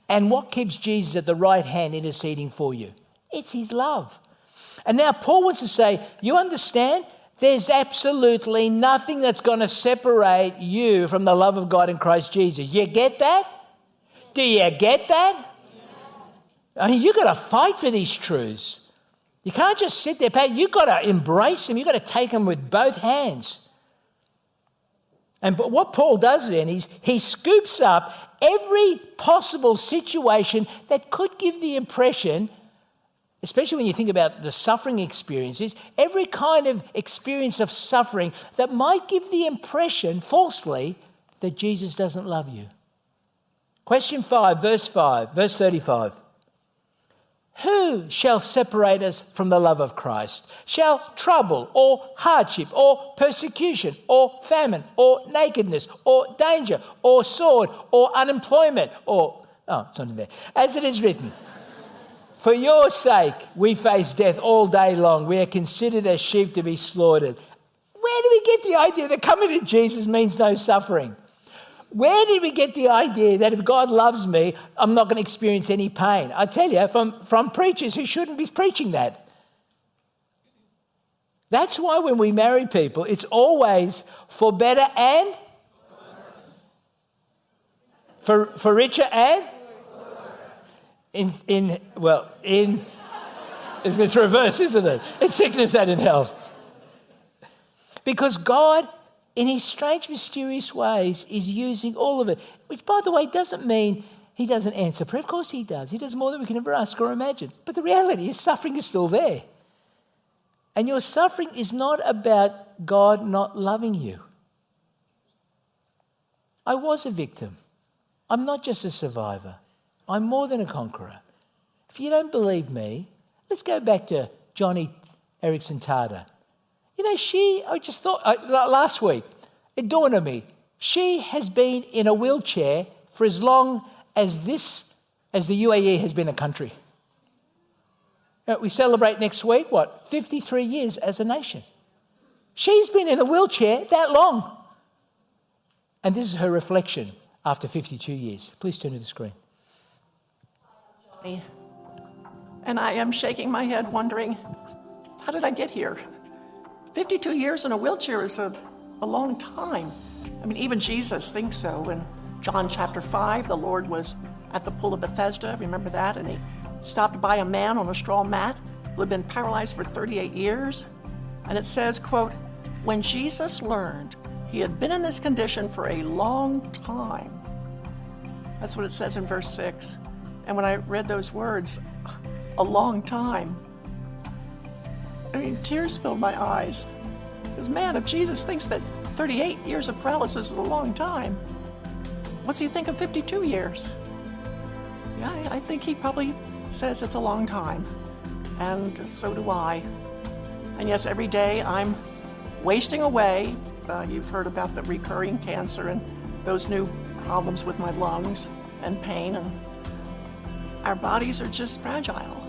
And 0.09 0.31
what 0.31 0.51
keeps 0.51 0.77
Jesus 0.77 1.15
at 1.15 1.27
the 1.27 1.35
right 1.35 1.65
hand 1.65 1.93
interceding 1.93 2.49
for 2.49 2.73
you? 2.73 2.91
It's 3.31 3.51
his 3.51 3.71
love. 3.71 4.17
And 4.85 4.97
now 4.97 5.11
Paul 5.11 5.43
wants 5.43 5.59
to 5.59 5.67
say, 5.67 6.01
you 6.21 6.37
understand? 6.37 7.05
There's 7.39 7.69
absolutely 7.69 8.69
nothing 8.69 9.21
that's 9.21 9.41
going 9.41 9.59
to 9.59 9.67
separate 9.67 10.55
you 10.59 11.07
from 11.07 11.23
the 11.23 11.35
love 11.35 11.57
of 11.57 11.69
God 11.69 11.89
in 11.89 11.97
Christ 11.97 12.33
Jesus. 12.33 12.67
You 12.73 12.87
get 12.87 13.19
that? 13.19 13.47
Do 14.33 14.41
you 14.41 14.69
get 14.71 15.07
that? 15.07 15.55
I 16.75 16.87
mean, 16.87 17.01
you've 17.01 17.15
got 17.15 17.33
to 17.33 17.39
fight 17.39 17.79
for 17.79 17.91
these 17.91 18.13
truths. 18.13 18.89
You 19.43 19.51
can't 19.51 19.77
just 19.77 20.01
sit 20.01 20.19
there, 20.19 20.29
Pat. 20.29 20.51
You've 20.51 20.71
got 20.71 20.85
to 20.85 21.07
embrace 21.07 21.67
them. 21.67 21.77
You've 21.77 21.85
got 21.85 21.93
to 21.93 21.99
take 21.99 22.31
them 22.31 22.45
with 22.45 22.69
both 22.69 22.97
hands. 22.97 23.69
And 25.41 25.55
but 25.55 25.71
what 25.71 25.93
Paul 25.93 26.17
does 26.17 26.49
then 26.49 26.67
is 26.67 26.87
he 27.01 27.19
scoops 27.19 27.79
up 27.79 28.11
every 28.41 28.99
possible 29.17 29.75
situation 29.75 30.67
that 30.89 31.11
could 31.11 31.37
give 31.37 31.61
the 31.61 31.75
impression, 31.75 32.49
especially 33.47 33.77
when 33.77 33.85
you 33.85 33.93
think 33.93 34.09
about 34.09 34.41
the 34.41 34.51
suffering 34.51 34.99
experiences, 34.99 35.73
every 35.97 36.25
kind 36.25 36.67
of 36.67 36.83
experience 36.93 37.61
of 37.61 37.71
suffering 37.71 38.33
that 38.57 38.73
might 38.73 39.07
give 39.07 39.31
the 39.31 39.45
impression 39.45 40.19
falsely 40.19 40.97
that 41.39 41.55
Jesus 41.55 41.95
doesn't 41.95 42.25
love 42.25 42.49
you. 42.49 42.65
Question 43.85 44.21
5, 44.21 44.61
verse 44.61 44.85
5, 44.85 45.31
verse 45.33 45.57
35. 45.57 46.19
Who 47.63 48.09
shall 48.09 48.41
separate 48.41 49.01
us 49.01 49.21
from 49.21 49.47
the 49.47 49.61
love 49.61 49.79
of 49.79 49.95
Christ? 49.95 50.51
Shall 50.65 50.99
trouble 51.15 51.71
or 51.73 52.03
hardship 52.17 52.67
or 52.73 53.13
persecution 53.15 53.95
or 54.09 54.37
famine 54.43 54.83
or 54.97 55.21
nakedness 55.31 55.87
or 56.03 56.35
danger 56.37 56.81
or 57.01 57.23
sword 57.23 57.69
or 57.91 58.13
unemployment 58.13 58.91
or, 59.05 59.41
oh, 59.69 59.85
it's 59.87 59.99
not 59.99 60.09
in 60.09 60.17
there. 60.17 60.27
As 60.53 60.75
it 60.75 60.83
is 60.83 61.01
written, 61.01 61.31
for 62.37 62.53
your 62.53 62.89
sake 62.89 63.35
we 63.55 63.75
face 63.75 64.13
death 64.13 64.39
all 64.39 64.67
day 64.67 64.95
long. 64.95 65.25
We 65.25 65.39
are 65.39 65.45
considered 65.45 66.05
as 66.07 66.21
sheep 66.21 66.53
to 66.53 66.63
be 66.63 66.75
slaughtered. 66.75 67.35
Where 67.93 68.21
do 68.21 68.29
we 68.31 68.41
get 68.45 68.63
the 68.63 68.75
idea 68.75 69.07
that 69.09 69.21
coming 69.21 69.59
to 69.59 69.65
Jesus 69.65 70.07
means 70.07 70.39
no 70.39 70.55
suffering? 70.55 71.15
Where 71.89 72.25
did 72.25 72.41
we 72.41 72.51
get 72.51 72.75
the 72.75 72.89
idea 72.89 73.39
that 73.39 73.53
if 73.53 73.63
God 73.63 73.91
loves 73.91 74.27
me, 74.27 74.55
I'm 74.77 74.93
not 74.93 75.05
going 75.05 75.15
to 75.15 75.21
experience 75.21 75.69
any 75.69 75.89
pain? 75.89 76.31
I 76.35 76.45
tell 76.45 76.69
you, 76.69 76.87
from, 76.87 77.23
from 77.23 77.49
preachers 77.49 77.95
who 77.95 78.05
shouldn't 78.05 78.37
be 78.37 78.45
preaching 78.45 78.91
that. 78.91 79.27
That's 81.49 81.79
why 81.79 81.99
when 81.99 82.17
we 82.17 82.31
marry 82.33 82.67
people, 82.67 83.05
it's 83.05 83.23
always 83.25 84.03
for 84.27 84.51
better 84.51 84.85
and 84.95 85.33
for, 88.19 88.47
for 88.57 88.73
richer 88.73 89.07
and 89.09 89.45
in, 91.17 91.33
in 91.47 91.79
well, 91.95 92.31
in 92.43 92.85
it's, 93.83 93.97
it's 93.97 94.15
reverse, 94.15 94.59
isn't 94.59 94.85
it? 94.85 95.01
In 95.21 95.31
sickness 95.31 95.75
and 95.75 95.89
in 95.89 95.99
health. 95.99 96.33
Because 98.03 98.37
God 98.37 98.87
in 99.37 99.47
his 99.47 99.63
strange, 99.63 100.09
mysterious 100.09 100.73
ways, 100.73 101.27
is 101.29 101.47
using 101.47 101.95
all 101.95 102.19
of 102.19 102.27
it, 102.27 102.39
which, 102.65 102.83
by 102.87 102.99
the 103.03 103.11
way, 103.11 103.27
doesn't 103.27 103.67
mean 103.67 104.03
he 104.33 104.47
doesn't 104.47 104.73
answer 104.73 105.05
prayer. 105.05 105.19
Of 105.19 105.27
course, 105.27 105.51
he 105.51 105.63
does. 105.63 105.91
He 105.91 105.99
does 105.99 106.15
more 106.15 106.31
than 106.31 106.41
we 106.41 106.47
can 106.47 106.57
ever 106.57 106.73
ask 106.73 106.99
or 106.99 107.11
imagine. 107.11 107.51
But 107.63 107.75
the 107.75 107.83
reality 107.83 108.29
is, 108.29 108.39
suffering 108.39 108.75
is 108.77 108.87
still 108.87 109.07
there. 109.07 109.43
And 110.75 110.87
your 110.87 110.99
suffering 110.99 111.49
is 111.55 111.71
not 111.71 111.99
about 112.03 112.83
God 112.83 113.27
not 113.27 113.55
loving 113.55 113.93
you. 113.93 114.19
I 116.65 116.73
was 116.73 117.05
a 117.05 117.11
victim. 117.11 117.57
I'm 118.31 118.43
not 118.43 118.63
just 118.63 118.85
a 118.85 118.91
survivor, 118.91 119.55
I'm 120.07 120.23
more 120.23 120.47
than 120.47 120.61
a 120.61 120.65
conqueror. 120.65 121.19
If 121.89 121.99
you 121.99 122.09
don't 122.09 122.31
believe 122.31 122.69
me, 122.69 123.07
let's 123.49 123.63
go 123.63 123.79
back 123.79 124.07
to 124.07 124.29
Joni 124.55 124.89
Eareckson 125.43 125.83
Tada. 125.83 126.25
You 126.97 127.03
know, 127.03 127.15
she, 127.15 127.63
I 127.67 127.79
just 127.79 128.01
thought, 128.01 128.21
uh, 128.23 128.67
last 128.69 129.01
week, 129.01 129.23
it 129.75 129.89
dawned 129.89 130.15
on 130.15 130.23
me, 130.23 130.45
she 130.79 131.19
has 131.19 131.49
been 131.49 131.83
in 131.83 132.07
a 132.07 132.13
wheelchair 132.13 132.85
for 133.09 133.25
as 133.25 133.41
long 133.43 133.85
as 134.15 134.45
this, 134.45 134.93
as 135.33 135.47
the 135.47 135.63
UAE 135.63 135.99
has 136.01 136.13
been 136.13 136.27
a 136.27 136.33
country. 136.33 136.71
Uh, 138.47 138.55
we 138.61 138.69
celebrate 138.69 139.19
next 139.19 139.43
week, 139.43 139.71
what, 139.71 140.07
53 140.07 140.63
years 140.63 140.97
as 140.97 141.19
a 141.19 141.23
nation. 141.23 141.63
She's 142.53 142.89
been 142.89 143.07
in 143.07 143.19
a 143.19 143.25
wheelchair 143.25 143.85
that 143.89 144.11
long. 144.11 144.57
And 146.03 146.15
this 146.15 146.25
is 146.25 146.35
her 146.35 146.49
reflection 146.49 147.11
after 147.45 147.67
52 147.67 148.13
years. 148.13 148.55
Please 148.59 148.79
turn 148.79 148.93
to 148.93 148.99
the 148.99 149.05
screen. 149.05 149.33
And 152.63 152.79
I 152.79 152.93
am 152.93 153.11
shaking 153.11 153.49
my 153.49 153.63
head, 153.63 153.91
wondering, 153.91 154.37
how 155.23 155.31
did 155.31 155.43
I 155.43 155.51
get 155.51 155.69
here? 155.69 155.97
52 156.93 157.35
years 157.35 157.65
in 157.65 157.71
a 157.71 157.77
wheelchair 157.77 158.23
is 158.23 158.39
a, 158.39 158.55
a 159.01 159.05
long 159.05 159.37
time. 159.37 159.91
I 160.41 160.45
mean, 160.45 160.57
even 160.57 160.79
Jesus 160.79 161.31
thinks 161.31 161.57
so. 161.57 161.89
In 161.89 162.03
John 162.41 162.67
chapter 162.67 163.01
5, 163.01 163.47
the 163.47 163.57
Lord 163.57 163.87
was 163.87 164.15
at 164.53 164.65
the 164.65 164.71
pool 164.71 164.93
of 164.93 165.01
Bethesda. 165.01 165.57
Remember 165.59 165.89
that? 165.89 166.17
And 166.17 166.27
he 166.27 166.39
stopped 166.81 167.21
by 167.21 167.37
a 167.37 167.45
man 167.45 167.77
on 167.77 167.89
a 167.89 167.95
straw 167.95 168.23
mat 168.23 168.57
who 168.95 169.01
had 169.01 169.09
been 169.09 169.23
paralyzed 169.23 169.75
for 169.75 169.83
38 169.83 170.33
years. 170.33 170.85
And 171.45 171.57
it 171.57 171.65
says, 171.65 171.99
quote, 171.99 172.33
when 172.83 173.01
Jesus 173.01 173.61
learned 173.61 174.15
he 174.47 174.59
had 174.59 174.79
been 174.79 174.91
in 174.91 175.01
this 175.01 175.19
condition 175.19 175.67
for 175.67 175.89
a 175.89 176.03
long 176.03 176.71
time. 176.71 177.31
That's 178.59 178.77
what 178.77 178.85
it 178.85 178.91
says 178.91 179.17
in 179.17 179.25
verse 179.25 179.49
6. 179.49 179.97
And 180.47 180.55
when 180.55 180.65
I 180.65 180.75
read 180.75 181.07
those 181.07 181.33
words, 181.33 181.79
a 182.57 182.63
long 182.63 183.03
time, 183.03 183.55
I 185.33 185.37
mean, 185.37 185.57
tears 185.61 185.97
filled 185.97 186.19
my 186.19 186.41
eyes. 186.41 186.87
Because, 187.43 187.69
man, 187.69 187.95
if 187.95 188.05
Jesus 188.05 188.43
thinks 188.43 188.67
that 188.67 188.81
38 189.15 189.59
years 189.65 189.89
of 189.89 189.99
paralysis 189.99 190.51
is 190.51 190.57
a 190.57 190.61
long 190.61 190.93
time, 190.93 191.35
what's 192.43 192.59
he 192.59 192.67
think 192.67 192.87
of 192.87 192.97
52 192.97 193.43
years? 193.43 193.91
Yeah, 195.19 195.47
I 195.51 195.59
think 195.59 195.83
he 195.83 195.93
probably 195.93 196.33
says 196.71 197.03
it's 197.03 197.15
a 197.15 197.19
long 197.19 197.45
time. 197.45 197.85
And 198.59 199.07
so 199.07 199.33
do 199.33 199.49
I. 199.49 199.83
And 200.79 200.87
yes, 200.87 201.05
every 201.05 201.27
day 201.27 201.61
I'm 201.63 201.95
wasting 202.63 203.01
away. 203.01 203.55
Uh, 203.89 204.05
you've 204.07 204.29
heard 204.29 204.47
about 204.47 204.73
the 204.75 204.83
recurring 204.83 205.39
cancer 205.39 205.89
and 205.89 206.01
those 206.45 206.69
new 206.69 206.87
problems 207.17 207.65
with 207.65 207.79
my 207.79 207.91
lungs 207.91 208.47
and 208.81 209.01
pain, 209.01 209.35
and 209.35 209.51
our 210.87 210.95
bodies 210.95 211.41
are 211.41 211.49
just 211.49 211.81
fragile. 211.81 212.47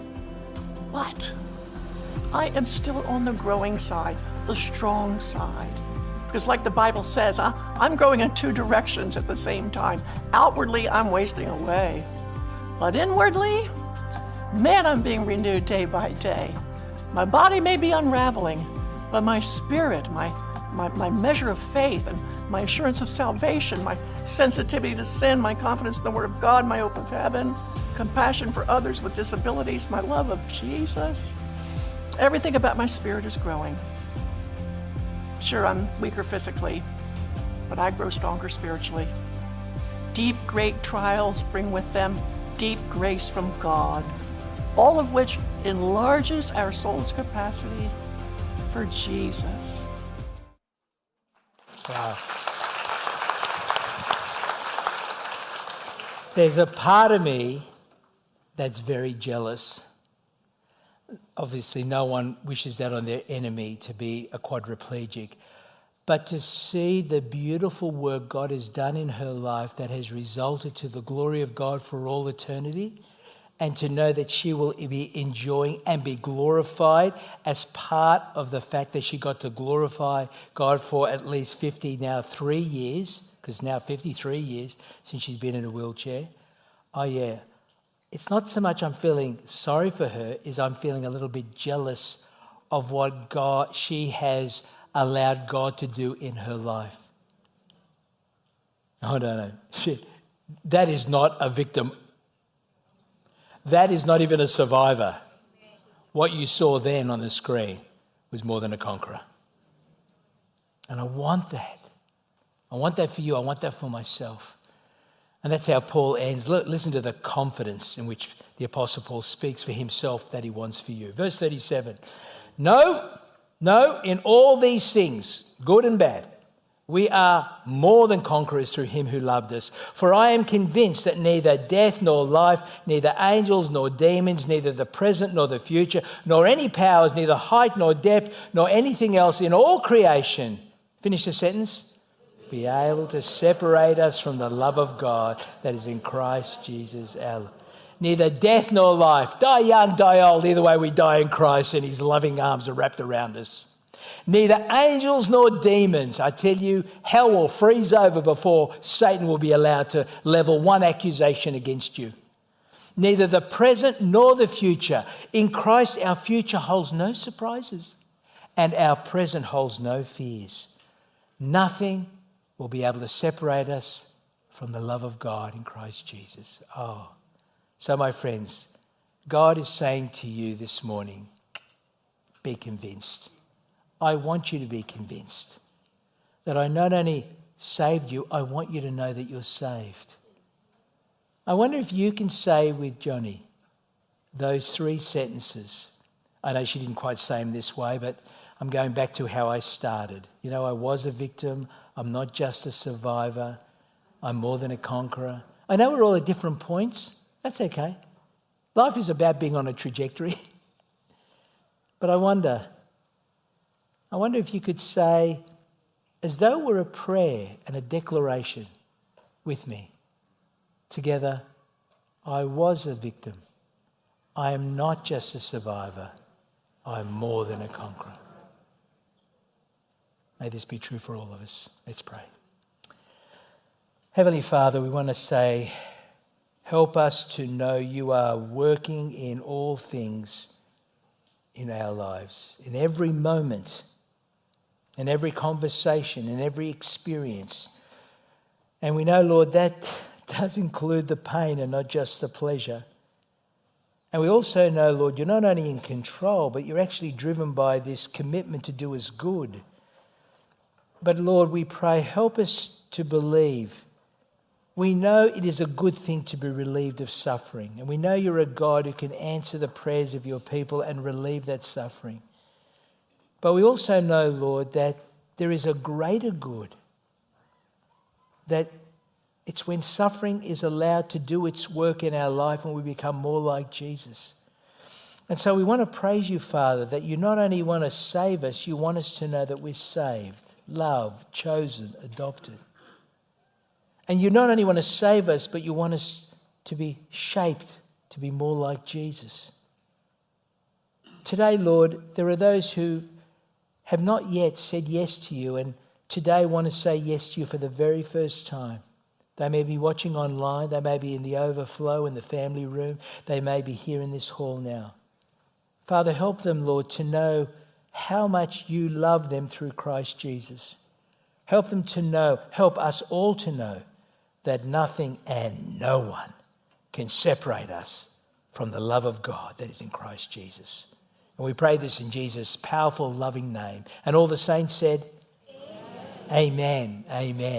But 0.93 1.33
I 2.33 2.47
am 2.51 2.67
still 2.67 3.05
on 3.09 3.25
the 3.25 3.33
growing 3.33 3.79
side, 3.79 4.17
the 4.47 4.55
strong 4.55 5.19
side. 5.19 5.75
Because, 6.27 6.47
like 6.47 6.63
the 6.63 6.71
Bible 6.71 7.03
says, 7.03 7.41
I, 7.41 7.53
I'm 7.81 7.97
growing 7.97 8.21
in 8.21 8.33
two 8.35 8.53
directions 8.53 9.17
at 9.17 9.27
the 9.27 9.35
same 9.35 9.73
time. 9.73 10.01
Outwardly, 10.33 10.89
I'm 10.89 11.11
wasting 11.11 11.49
away. 11.49 12.07
But 12.79 12.95
inwardly, 12.95 13.69
man, 14.55 14.87
I'm 14.87 15.03
being 15.03 15.27
renewed 15.27 15.65
day 15.65 15.85
by 15.85 16.13
day. 16.13 16.55
My 17.13 17.25
body 17.25 17.59
may 17.59 17.77
be 17.77 17.91
unraveling, 17.91 18.65
but 19.11 19.25
my 19.25 19.41
spirit, 19.41 20.09
my, 20.13 20.29
my, 20.73 20.89
my 20.91 21.11
measure 21.11 21.51
of 21.51 21.59
faith, 21.59 22.07
and 22.07 22.17
my 22.51 22.61
assurance 22.61 23.01
of 23.01 23.09
salvation, 23.09 23.83
my 23.83 23.97
sensitivity 24.25 24.95
to 24.95 25.05
sin, 25.05 25.41
my 25.41 25.57
confidence 25.57 25.99
in 25.99 26.05
the 26.05 26.11
Word 26.11 26.27
of 26.27 26.41
God, 26.41 26.67
my 26.67 26.79
hope 26.79 26.97
of 26.97 27.11
heaven, 27.11 27.53
compassion 27.99 28.53
for 28.53 28.65
others 28.71 29.03
with 29.03 29.13
disabilities, 29.13 29.91
my 29.91 29.99
love 29.99 30.31
of 30.31 30.39
Jesus, 30.47 31.33
everything 32.17 32.55
about 32.55 32.77
my 32.77 32.87
spirit 32.87 33.25
is 33.25 33.37
growing. 33.37 33.77
Sure, 35.41 35.67
I'm 35.67 35.89
weaker 36.01 36.23
physically, 36.23 36.81
but 37.69 37.81
I 37.81 37.91
grow 37.91 38.09
stronger 38.09 38.49
spiritually. 38.49 39.09
Deep, 40.15 40.37
great 40.47 40.81
trials 40.81 41.43
bring 41.43 41.73
with 41.73 41.93
them 41.93 42.17
deep 42.57 42.79
grace 42.89 43.29
from 43.29 43.53
God, 43.59 44.05
all 44.77 45.01
of 45.01 45.13
which 45.13 45.37
enlarges 45.65 46.53
our 46.53 46.71
soul's 46.71 47.11
capacity 47.11 47.91
for 48.71 48.85
Jesus. 48.85 49.83
Wow. 51.89 52.17
There's 56.37 56.59
a 56.59 56.67
part 56.67 57.11
of 57.11 57.23
me 57.23 57.65
that's 58.59 58.81
very 58.81 59.15
jealous. 59.15 59.83
Obviously, 61.39 61.85
no 61.85 62.05
one 62.05 62.37
wishes 62.45 62.77
that 62.79 62.93
on 62.93 63.07
their 63.07 63.23
enemy 63.29 63.77
to 63.77 63.95
be 63.95 64.29
a 64.33 64.39
quadriplegic. 64.39 65.31
But 66.05 66.27
to 66.29 66.41
see 66.41 67.01
the 67.01 67.21
beautiful 67.23 67.91
work 67.91 68.29
God 68.29 68.51
has 68.51 68.69
done 68.69 68.97
in 68.97 69.09
her 69.09 69.31
life 69.31 69.77
that 69.77 69.89
has 69.91 70.13
resulted 70.13 70.75
to 70.77 70.89
the 70.89 71.03
glory 71.03 71.41
of 71.41 71.55
God 71.55 71.81
for 71.81 72.07
all 72.07 72.29
eternity, 72.29 73.03
and 73.61 73.77
to 73.77 73.89
know 73.89 74.13
that 74.13 74.31
she 74.31 74.53
will 74.53 74.73
be 74.73 75.11
enjoying 75.19 75.81
and 75.85 76.05
be 76.05 76.15
glorified 76.15 77.13
as 77.45 77.65
part 77.67 78.23
of 78.35 78.51
the 78.51 78.61
fact 78.61 78.93
that 78.93 79.03
she 79.03 79.19
got 79.19 79.41
to 79.41 79.51
glorify 79.51 80.27
God 80.55 80.81
for 80.81 81.09
at 81.09 81.27
least 81.27 81.57
50, 81.57 81.97
now 81.97 82.23
three 82.23 82.59
years, 82.59 83.21
because 83.41 83.63
now 83.63 83.79
53 83.79 84.39
years 84.39 84.77
since 85.03 85.23
she's 85.23 85.39
been 85.39 85.57
in 85.57 85.65
a 85.65 85.71
wheelchair. 85.71 86.29
Oh, 86.95 87.03
yeah. 87.03 87.37
It's 88.11 88.31
not 88.31 88.49
so 88.49 88.61
much 88.61 88.83
I'm 88.83 88.95
feeling 88.95 89.39
sorry 89.45 89.91
for 89.91 90.09
her, 90.09 90.37
is 90.45 90.59
I'm 90.59 90.75
feeling 90.75 91.05
a 91.05 91.11
little 91.11 91.29
bit 91.29 91.55
jealous 91.55 92.25
of 92.71 92.91
what 92.91 93.29
God 93.29 93.75
she 93.75 94.11
has 94.11 94.63
allowed 94.95 95.49
God 95.49 95.79
to 95.79 95.87
do 95.87 96.15
in 96.15 96.37
her 96.37 96.55
life. 96.55 96.97
Oh, 99.03 99.19
no, 99.19 99.37
no. 99.37 99.53
She, 99.71 100.05
that 100.65 100.89
is 100.89 101.09
not 101.09 101.37
a 101.41 101.49
victim 101.49 101.93
that 103.71 103.91
is 103.91 104.07
not 104.07 104.21
even 104.21 104.41
a 104.41 104.47
survivor. 104.47 105.17
What 106.13 106.33
you 106.33 106.47
saw 106.47 106.79
then 106.79 107.11
on 107.11 107.21
the 107.21 107.31
screen 107.31 107.81
was 108.31 108.45
more 108.45 108.61
than 108.61 108.73
a 108.73 108.79
conqueror. 108.79 109.21
And 110.89 110.99
I 110.99 111.03
want 111.05 111.51
that. 111.51 111.79
I 112.71 112.77
want 112.77 112.97
that 112.97 113.11
for 113.11 113.21
you. 113.21 113.37
I 113.37 113.41
want 113.41 113.61
that 113.61 113.75
for 113.75 113.91
myself. 113.91 114.57
And 115.49 115.53
that's 115.55 115.67
how 115.67 115.81
Paul 115.81 116.19
ends. 116.19 116.47
Listen 116.47 116.93
to 116.93 117.01
the 117.01 117.15
confidence 117.15 117.97
in 117.97 118.07
which 118.07 118.37
the 118.59 118.67
Apostle 118.67 119.03
Paul 119.03 119.23
speaks 119.23 119.63
for 119.63 119.73
himself 119.73 120.31
that 120.31 120.45
he 120.45 120.51
wants 120.51 120.79
for 120.79 120.93
you. 120.93 121.11
Verse 121.13 121.39
37 121.39 121.97
No, 122.59 123.17
no, 123.59 123.99
in 124.05 124.19
all 124.25 124.59
these 124.59 124.93
things, 124.93 125.55
good 125.65 125.87
and 125.87 125.99
bad, 125.99 126.27
we 126.87 127.09
are 127.09 127.51
more 127.65 128.09
than 128.09 128.21
conquerors 128.21 128.75
through 128.75 128.85
him 128.85 129.07
who 129.07 129.21
loved 129.21 129.51
us. 129.55 129.71
For 129.95 130.13
I 130.13 130.33
am 130.33 130.45
convinced 130.45 131.07
that 131.07 131.17
neither 131.17 131.57
death 131.57 132.03
nor 132.03 132.27
life, 132.27 132.63
neither 132.85 133.15
angels 133.19 133.71
nor 133.71 133.89
demons, 133.89 134.47
neither 134.49 134.71
the 134.71 134.85
present 134.85 135.33
nor 135.33 135.49
the 135.49 135.59
future, 135.59 136.03
nor 136.27 136.47
any 136.47 136.69
powers, 136.69 137.15
neither 137.15 137.37
height 137.37 137.75
nor 137.75 137.95
depth, 137.95 138.35
nor 138.53 138.69
anything 138.69 139.17
else 139.17 139.41
in 139.41 139.55
all 139.55 139.81
creation, 139.81 140.59
finish 141.01 141.25
the 141.25 141.33
sentence, 141.33 141.98
be 142.51 142.67
able 142.67 143.07
to 143.09 143.23
separate 143.23 143.99
us 143.99 144.19
from 144.19 144.39
the 144.39 144.51
love 144.51 144.79
of 144.79 144.99
God 144.99 145.45
that 145.63 145.75
is 145.75 145.87
in 145.87 146.01
Christ 146.01 146.65
Jesus 146.65 147.17
our 147.17 147.41
Lord. 147.41 147.53
Neither 148.01 148.31
death 148.31 148.71
nor 148.71 148.95
life, 148.95 149.41
die 149.41 149.61
young, 149.61 149.97
die 149.97 150.21
old, 150.21 150.45
either 150.45 150.63
way 150.63 150.77
we 150.77 150.91
die 150.91 151.19
in 151.19 151.29
Christ 151.29 151.75
and 151.75 151.85
his 151.85 152.01
loving 152.01 152.41
arms 152.41 152.69
are 152.69 152.75
wrapped 152.75 153.01
around 153.01 153.37
us 153.37 153.67
Neither 154.27 154.67
angels 154.71 155.31
nor 155.31 155.51
demons. 155.51 156.21
I 156.21 156.31
tell 156.31 156.57
you, 156.57 156.85
hell 157.03 157.31
will 157.31 157.49
freeze 157.49 157.95
over 157.95 158.21
before 158.21 158.75
Satan 158.83 159.27
will 159.27 159.39
be 159.39 159.53
allowed 159.53 159.91
to 159.91 160.07
level 160.23 160.61
one 160.61 160.83
accusation 160.83 161.55
against 161.55 161.99
you. 161.99 162.13
Neither 162.95 163.27
the 163.27 163.41
present 163.41 164.03
nor 164.03 164.35
the 164.35 164.47
future. 164.47 165.07
In 165.33 165.51
Christ, 165.51 165.99
our 166.03 166.15
future 166.15 166.59
holds 166.59 166.93
no 166.93 167.13
surprises, 167.15 167.97
and 168.57 168.75
our 168.75 168.97
present 168.97 169.47
holds 169.47 169.81
no 169.81 170.03
fears. 170.03 170.69
Nothing 171.41 172.07
will 172.59 172.69
be 172.69 172.85
able 172.85 173.01
to 173.01 173.09
separate 173.09 173.69
us 173.69 174.17
from 174.51 174.73
the 174.73 174.81
love 174.81 175.05
of 175.05 175.19
God 175.19 175.55
in 175.55 175.63
Christ 175.63 176.07
Jesus. 176.07 176.63
Oh, 176.77 177.11
so 177.79 177.97
my 177.97 178.11
friends, 178.11 178.69
God 179.29 179.57
is 179.57 179.69
saying 179.69 180.11
to 180.15 180.27
you 180.27 180.57
this 180.57 180.83
morning 180.83 181.29
be 182.43 182.55
convinced. 182.55 183.31
I 184.01 184.17
want 184.17 184.53
you 184.53 184.59
to 184.59 184.67
be 184.67 184.83
convinced 184.83 185.61
that 186.45 186.57
I 186.57 186.69
not 186.69 186.93
only 186.93 187.27
saved 187.57 188.11
you, 188.11 188.27
I 188.31 188.43
want 188.43 188.73
you 188.73 188.81
to 188.81 188.91
know 188.91 189.13
that 189.13 189.25
you're 189.25 189.43
saved. 189.43 190.15
I 191.47 191.55
wonder 191.55 191.79
if 191.79 191.93
you 191.93 192.13
can 192.13 192.29
say 192.29 192.73
with 192.73 192.99
Joni 192.99 193.41
those 194.35 194.75
three 194.75 194.99
sentences. 194.99 195.91
I 196.43 196.53
know 196.53 196.65
she 196.65 196.79
didn't 196.79 196.95
quite 196.95 197.19
say 197.19 197.39
them 197.39 197.53
this 197.53 197.77
way, 197.77 197.99
but 197.99 198.19
I'm 198.61 198.71
going 198.71 198.93
back 198.93 199.15
to 199.15 199.27
how 199.27 199.49
I 199.49 199.61
started. 199.61 200.27
You 200.43 200.51
know, 200.51 200.65
I 200.65 200.73
was 200.73 201.07
a 201.07 201.11
victim. 201.11 201.69
I'm 201.97 202.13
not 202.13 202.33
just 202.33 202.67
a 202.67 202.73
survivor. 202.73 203.59
I'm 204.23 204.37
more 204.37 204.59
than 204.59 204.71
a 204.71 204.77
conqueror. 204.77 205.43
I 205.69 205.77
know 205.77 205.91
we're 205.91 206.03
all 206.03 206.15
at 206.15 206.27
different 206.27 206.59
points. 206.59 207.15
That's 207.43 207.61
okay. 207.61 207.97
Life 208.75 208.97
is 208.97 209.11
about 209.11 209.39
being 209.39 209.55
on 209.55 209.69
a 209.69 209.73
trajectory. 209.73 210.39
but 212.01 212.11
I 212.11 212.17
wonder 212.17 212.67
I 214.11 214.17
wonder 214.17 214.39
if 214.39 214.55
you 214.55 214.61
could 214.61 214.81
say, 214.81 215.41
as 216.23 216.39
though 216.39 216.61
it 216.61 216.65
were 216.65 216.79
a 216.79 216.85
prayer 216.85 217.51
and 217.67 217.77
a 217.77 217.81
declaration 217.81 218.67
with 219.45 219.67
me, 219.67 219.91
together, 220.89 221.43
I 222.25 222.45
was 222.45 222.87
a 222.87 222.95
victim. 222.95 223.35
I 224.35 224.53
am 224.53 224.77
not 224.77 225.05
just 225.05 225.35
a 225.35 225.41
survivor, 225.41 226.11
I 226.87 227.01
am 227.01 227.13
more 227.13 227.45
than 227.45 227.61
a 227.61 227.69
conqueror. 227.69 228.15
May 230.41 230.49
this 230.49 230.65
be 230.65 230.79
true 230.79 230.99
for 230.99 231.17
all 231.17 231.33
of 231.33 231.41
us. 231.41 231.69
Let's 231.87 232.03
pray. 232.03 232.23
Heavenly 234.13 234.41
Father, 234.41 234.81
we 234.81 234.89
want 234.89 235.09
to 235.09 235.15
say, 235.15 235.73
help 236.63 236.97
us 236.97 237.37
to 237.37 237.47
know 237.47 237.77
you 237.77 238.13
are 238.13 238.37
working 238.37 239.13
in 239.13 239.41
all 239.41 239.77
things 239.77 240.49
in 241.55 241.71
our 241.71 241.93
lives, 241.93 242.61
in 242.65 242.77
every 242.77 243.11
moment 243.11 243.83
in 244.99 245.09
every 245.09 245.31
conversation, 245.31 246.29
in 246.29 246.41
every 246.41 246.69
experience, 246.69 247.71
And 248.83 248.95
we 248.95 249.05
know, 249.05 249.23
Lord, 249.23 249.53
that 249.53 249.91
does 250.27 250.59
include 250.59 251.09
the 251.09 251.17
pain 251.17 251.59
and 251.61 251.71
not 251.71 251.89
just 251.89 252.21
the 252.21 252.29
pleasure. 252.29 252.85
And 254.13 254.21
we 254.23 254.29
also 254.29 254.71
know, 254.71 254.91
Lord, 254.93 255.19
you're 255.19 255.27
not 255.27 255.45
only 255.45 255.71
in 255.71 255.81
control, 255.81 256.51
but 256.51 256.65
you're 256.65 256.79
actually 256.79 257.13
driven 257.13 257.53
by 257.53 257.79
this 257.79 258.07
commitment 258.07 258.65
to 258.65 258.73
do 258.73 258.95
us 258.95 259.11
good. 259.11 259.61
But 261.03 261.19
Lord, 261.19 261.51
we 261.51 261.65
pray, 261.65 262.01
help 262.01 262.39
us 262.39 262.83
to 262.93 263.05
believe. 263.05 263.85
We 264.75 264.95
know 264.95 265.27
it 265.27 265.45
is 265.45 265.61
a 265.61 265.67
good 265.67 265.97
thing 265.97 266.23
to 266.25 266.37
be 266.37 266.49
relieved 266.49 267.01
of 267.01 267.11
suffering. 267.11 267.73
And 267.79 267.89
we 267.89 267.97
know 267.97 268.15
you're 268.15 268.39
a 268.39 268.47
God 268.47 268.87
who 268.87 268.93
can 268.93 269.13
answer 269.13 269.59
the 269.59 269.69
prayers 269.69 270.15
of 270.15 270.27
your 270.27 270.41
people 270.41 270.81
and 270.81 271.05
relieve 271.05 271.47
that 271.47 271.65
suffering. 271.65 272.23
But 273.41 273.55
we 273.55 273.63
also 273.63 274.01
know, 274.01 274.29
Lord, 274.29 274.73
that 274.73 274.97
there 275.37 275.51
is 275.51 275.67
a 275.67 275.75
greater 275.75 276.31
good. 276.31 276.75
That 278.49 278.71
it's 279.47 279.67
when 279.67 279.83
suffering 279.83 280.43
is 280.43 280.63
allowed 280.63 281.09
to 281.11 281.19
do 281.19 281.47
its 281.47 281.71
work 281.71 282.03
in 282.03 282.15
our 282.15 282.31
life 282.31 282.65
and 282.65 282.75
we 282.75 282.83
become 282.83 283.17
more 283.17 283.41
like 283.41 283.71
Jesus. 283.71 284.35
And 285.29 285.39
so 285.39 285.55
we 285.55 285.65
want 285.65 285.81
to 285.81 285.87
praise 285.87 286.29
you, 286.29 286.39
Father, 286.39 286.85
that 286.87 287.03
you 287.03 287.17
not 287.17 287.39
only 287.39 287.63
want 287.63 287.85
to 287.85 287.91
save 287.91 288.45
us, 288.45 288.67
you 288.67 288.77
want 288.77 288.99
us 288.99 289.19
to 289.19 289.29
know 289.29 289.45
that 289.45 289.61
we're 289.61 289.75
saved, 289.75 290.43
loved, 290.69 291.33
chosen, 291.33 291.95
adopted. 292.03 292.59
And 294.07 294.21
you 294.21 294.31
not 294.31 294.51
only 294.51 294.65
want 294.65 294.79
to 294.79 294.83
save 294.83 295.29
us, 295.29 295.47
but 295.47 295.63
you 295.63 295.73
want 295.73 295.95
us 295.95 296.27
to 296.65 296.75
be 296.75 296.99
shaped 297.11 297.79
to 298.11 298.21
be 298.21 298.31
more 298.31 298.55
like 298.55 298.85
Jesus. 298.85 299.53
Today, 301.25 301.57
Lord, 301.57 302.01
there 302.15 302.29
are 302.29 302.37
those 302.37 302.73
who 302.73 303.03
have 303.85 304.03
not 304.03 304.31
yet 304.31 304.59
said 304.59 304.89
yes 304.89 305.17
to 305.29 305.35
you 305.35 305.57
and 305.57 305.75
today 306.09 306.47
want 306.47 306.67
to 306.67 306.71
say 306.71 306.97
yes 306.97 307.31
to 307.31 307.41
you 307.41 307.47
for 307.47 307.59
the 307.59 307.69
very 307.69 308.03
first 308.03 308.47
time. 308.47 308.81
They 309.37 309.49
may 309.49 309.63
be 309.63 309.79
watching 309.79 310.17
online. 310.17 310.71
They 310.71 310.81
may 310.81 310.99
be 310.99 311.15
in 311.15 311.23
the 311.23 311.37
overflow 311.37 312.07
in 312.07 312.15
the 312.15 312.23
family 312.23 312.67
room. 312.67 312.99
They 313.27 313.41
may 313.41 313.63
be 313.63 313.73
here 313.73 314.03
in 314.03 314.11
this 314.11 314.29
hall 314.29 314.59
now. 314.59 314.95
Father, 315.87 316.13
help 316.13 316.43
them, 316.43 316.67
Lord, 316.67 316.91
to 316.91 317.05
know 317.05 317.49
how 317.93 318.29
much 318.29 318.69
you 318.69 318.89
love 318.89 319.31
them 319.31 319.47
through 319.47 319.73
Christ 319.73 320.19
Jesus. 320.19 320.79
Help 321.45 321.71
them 321.71 321.83
to 321.85 322.03
know, 322.03 322.39
help 322.51 322.79
us 322.79 323.03
all 323.11 323.35
to 323.37 323.53
know 323.53 323.83
that 324.45 324.65
nothing 324.65 325.19
and 325.27 325.81
no 325.81 325.99
one 326.01 326.33
can 326.93 327.09
separate 327.09 327.71
us 327.71 328.11
from 328.51 328.71
the 328.71 328.81
love 328.81 329.05
of 329.05 329.23
God 329.23 329.55
that 329.59 329.71
is 329.71 329.81
in 329.81 329.91
Christ 329.91 330.31
Jesus. 330.31 330.95
And 331.37 331.45
we 331.45 331.53
pray 331.53 331.77
this 331.77 332.01
in 332.01 332.11
Jesus' 332.11 332.57
powerful, 332.57 333.13
loving 333.13 333.53
name. 333.53 333.85
And 334.05 334.17
all 334.17 334.27
the 334.27 334.37
saints 334.37 334.75
said, 334.75 335.05
Amen. 336.31 336.33
Amen. 336.33 337.05
Amen. 337.11 337.41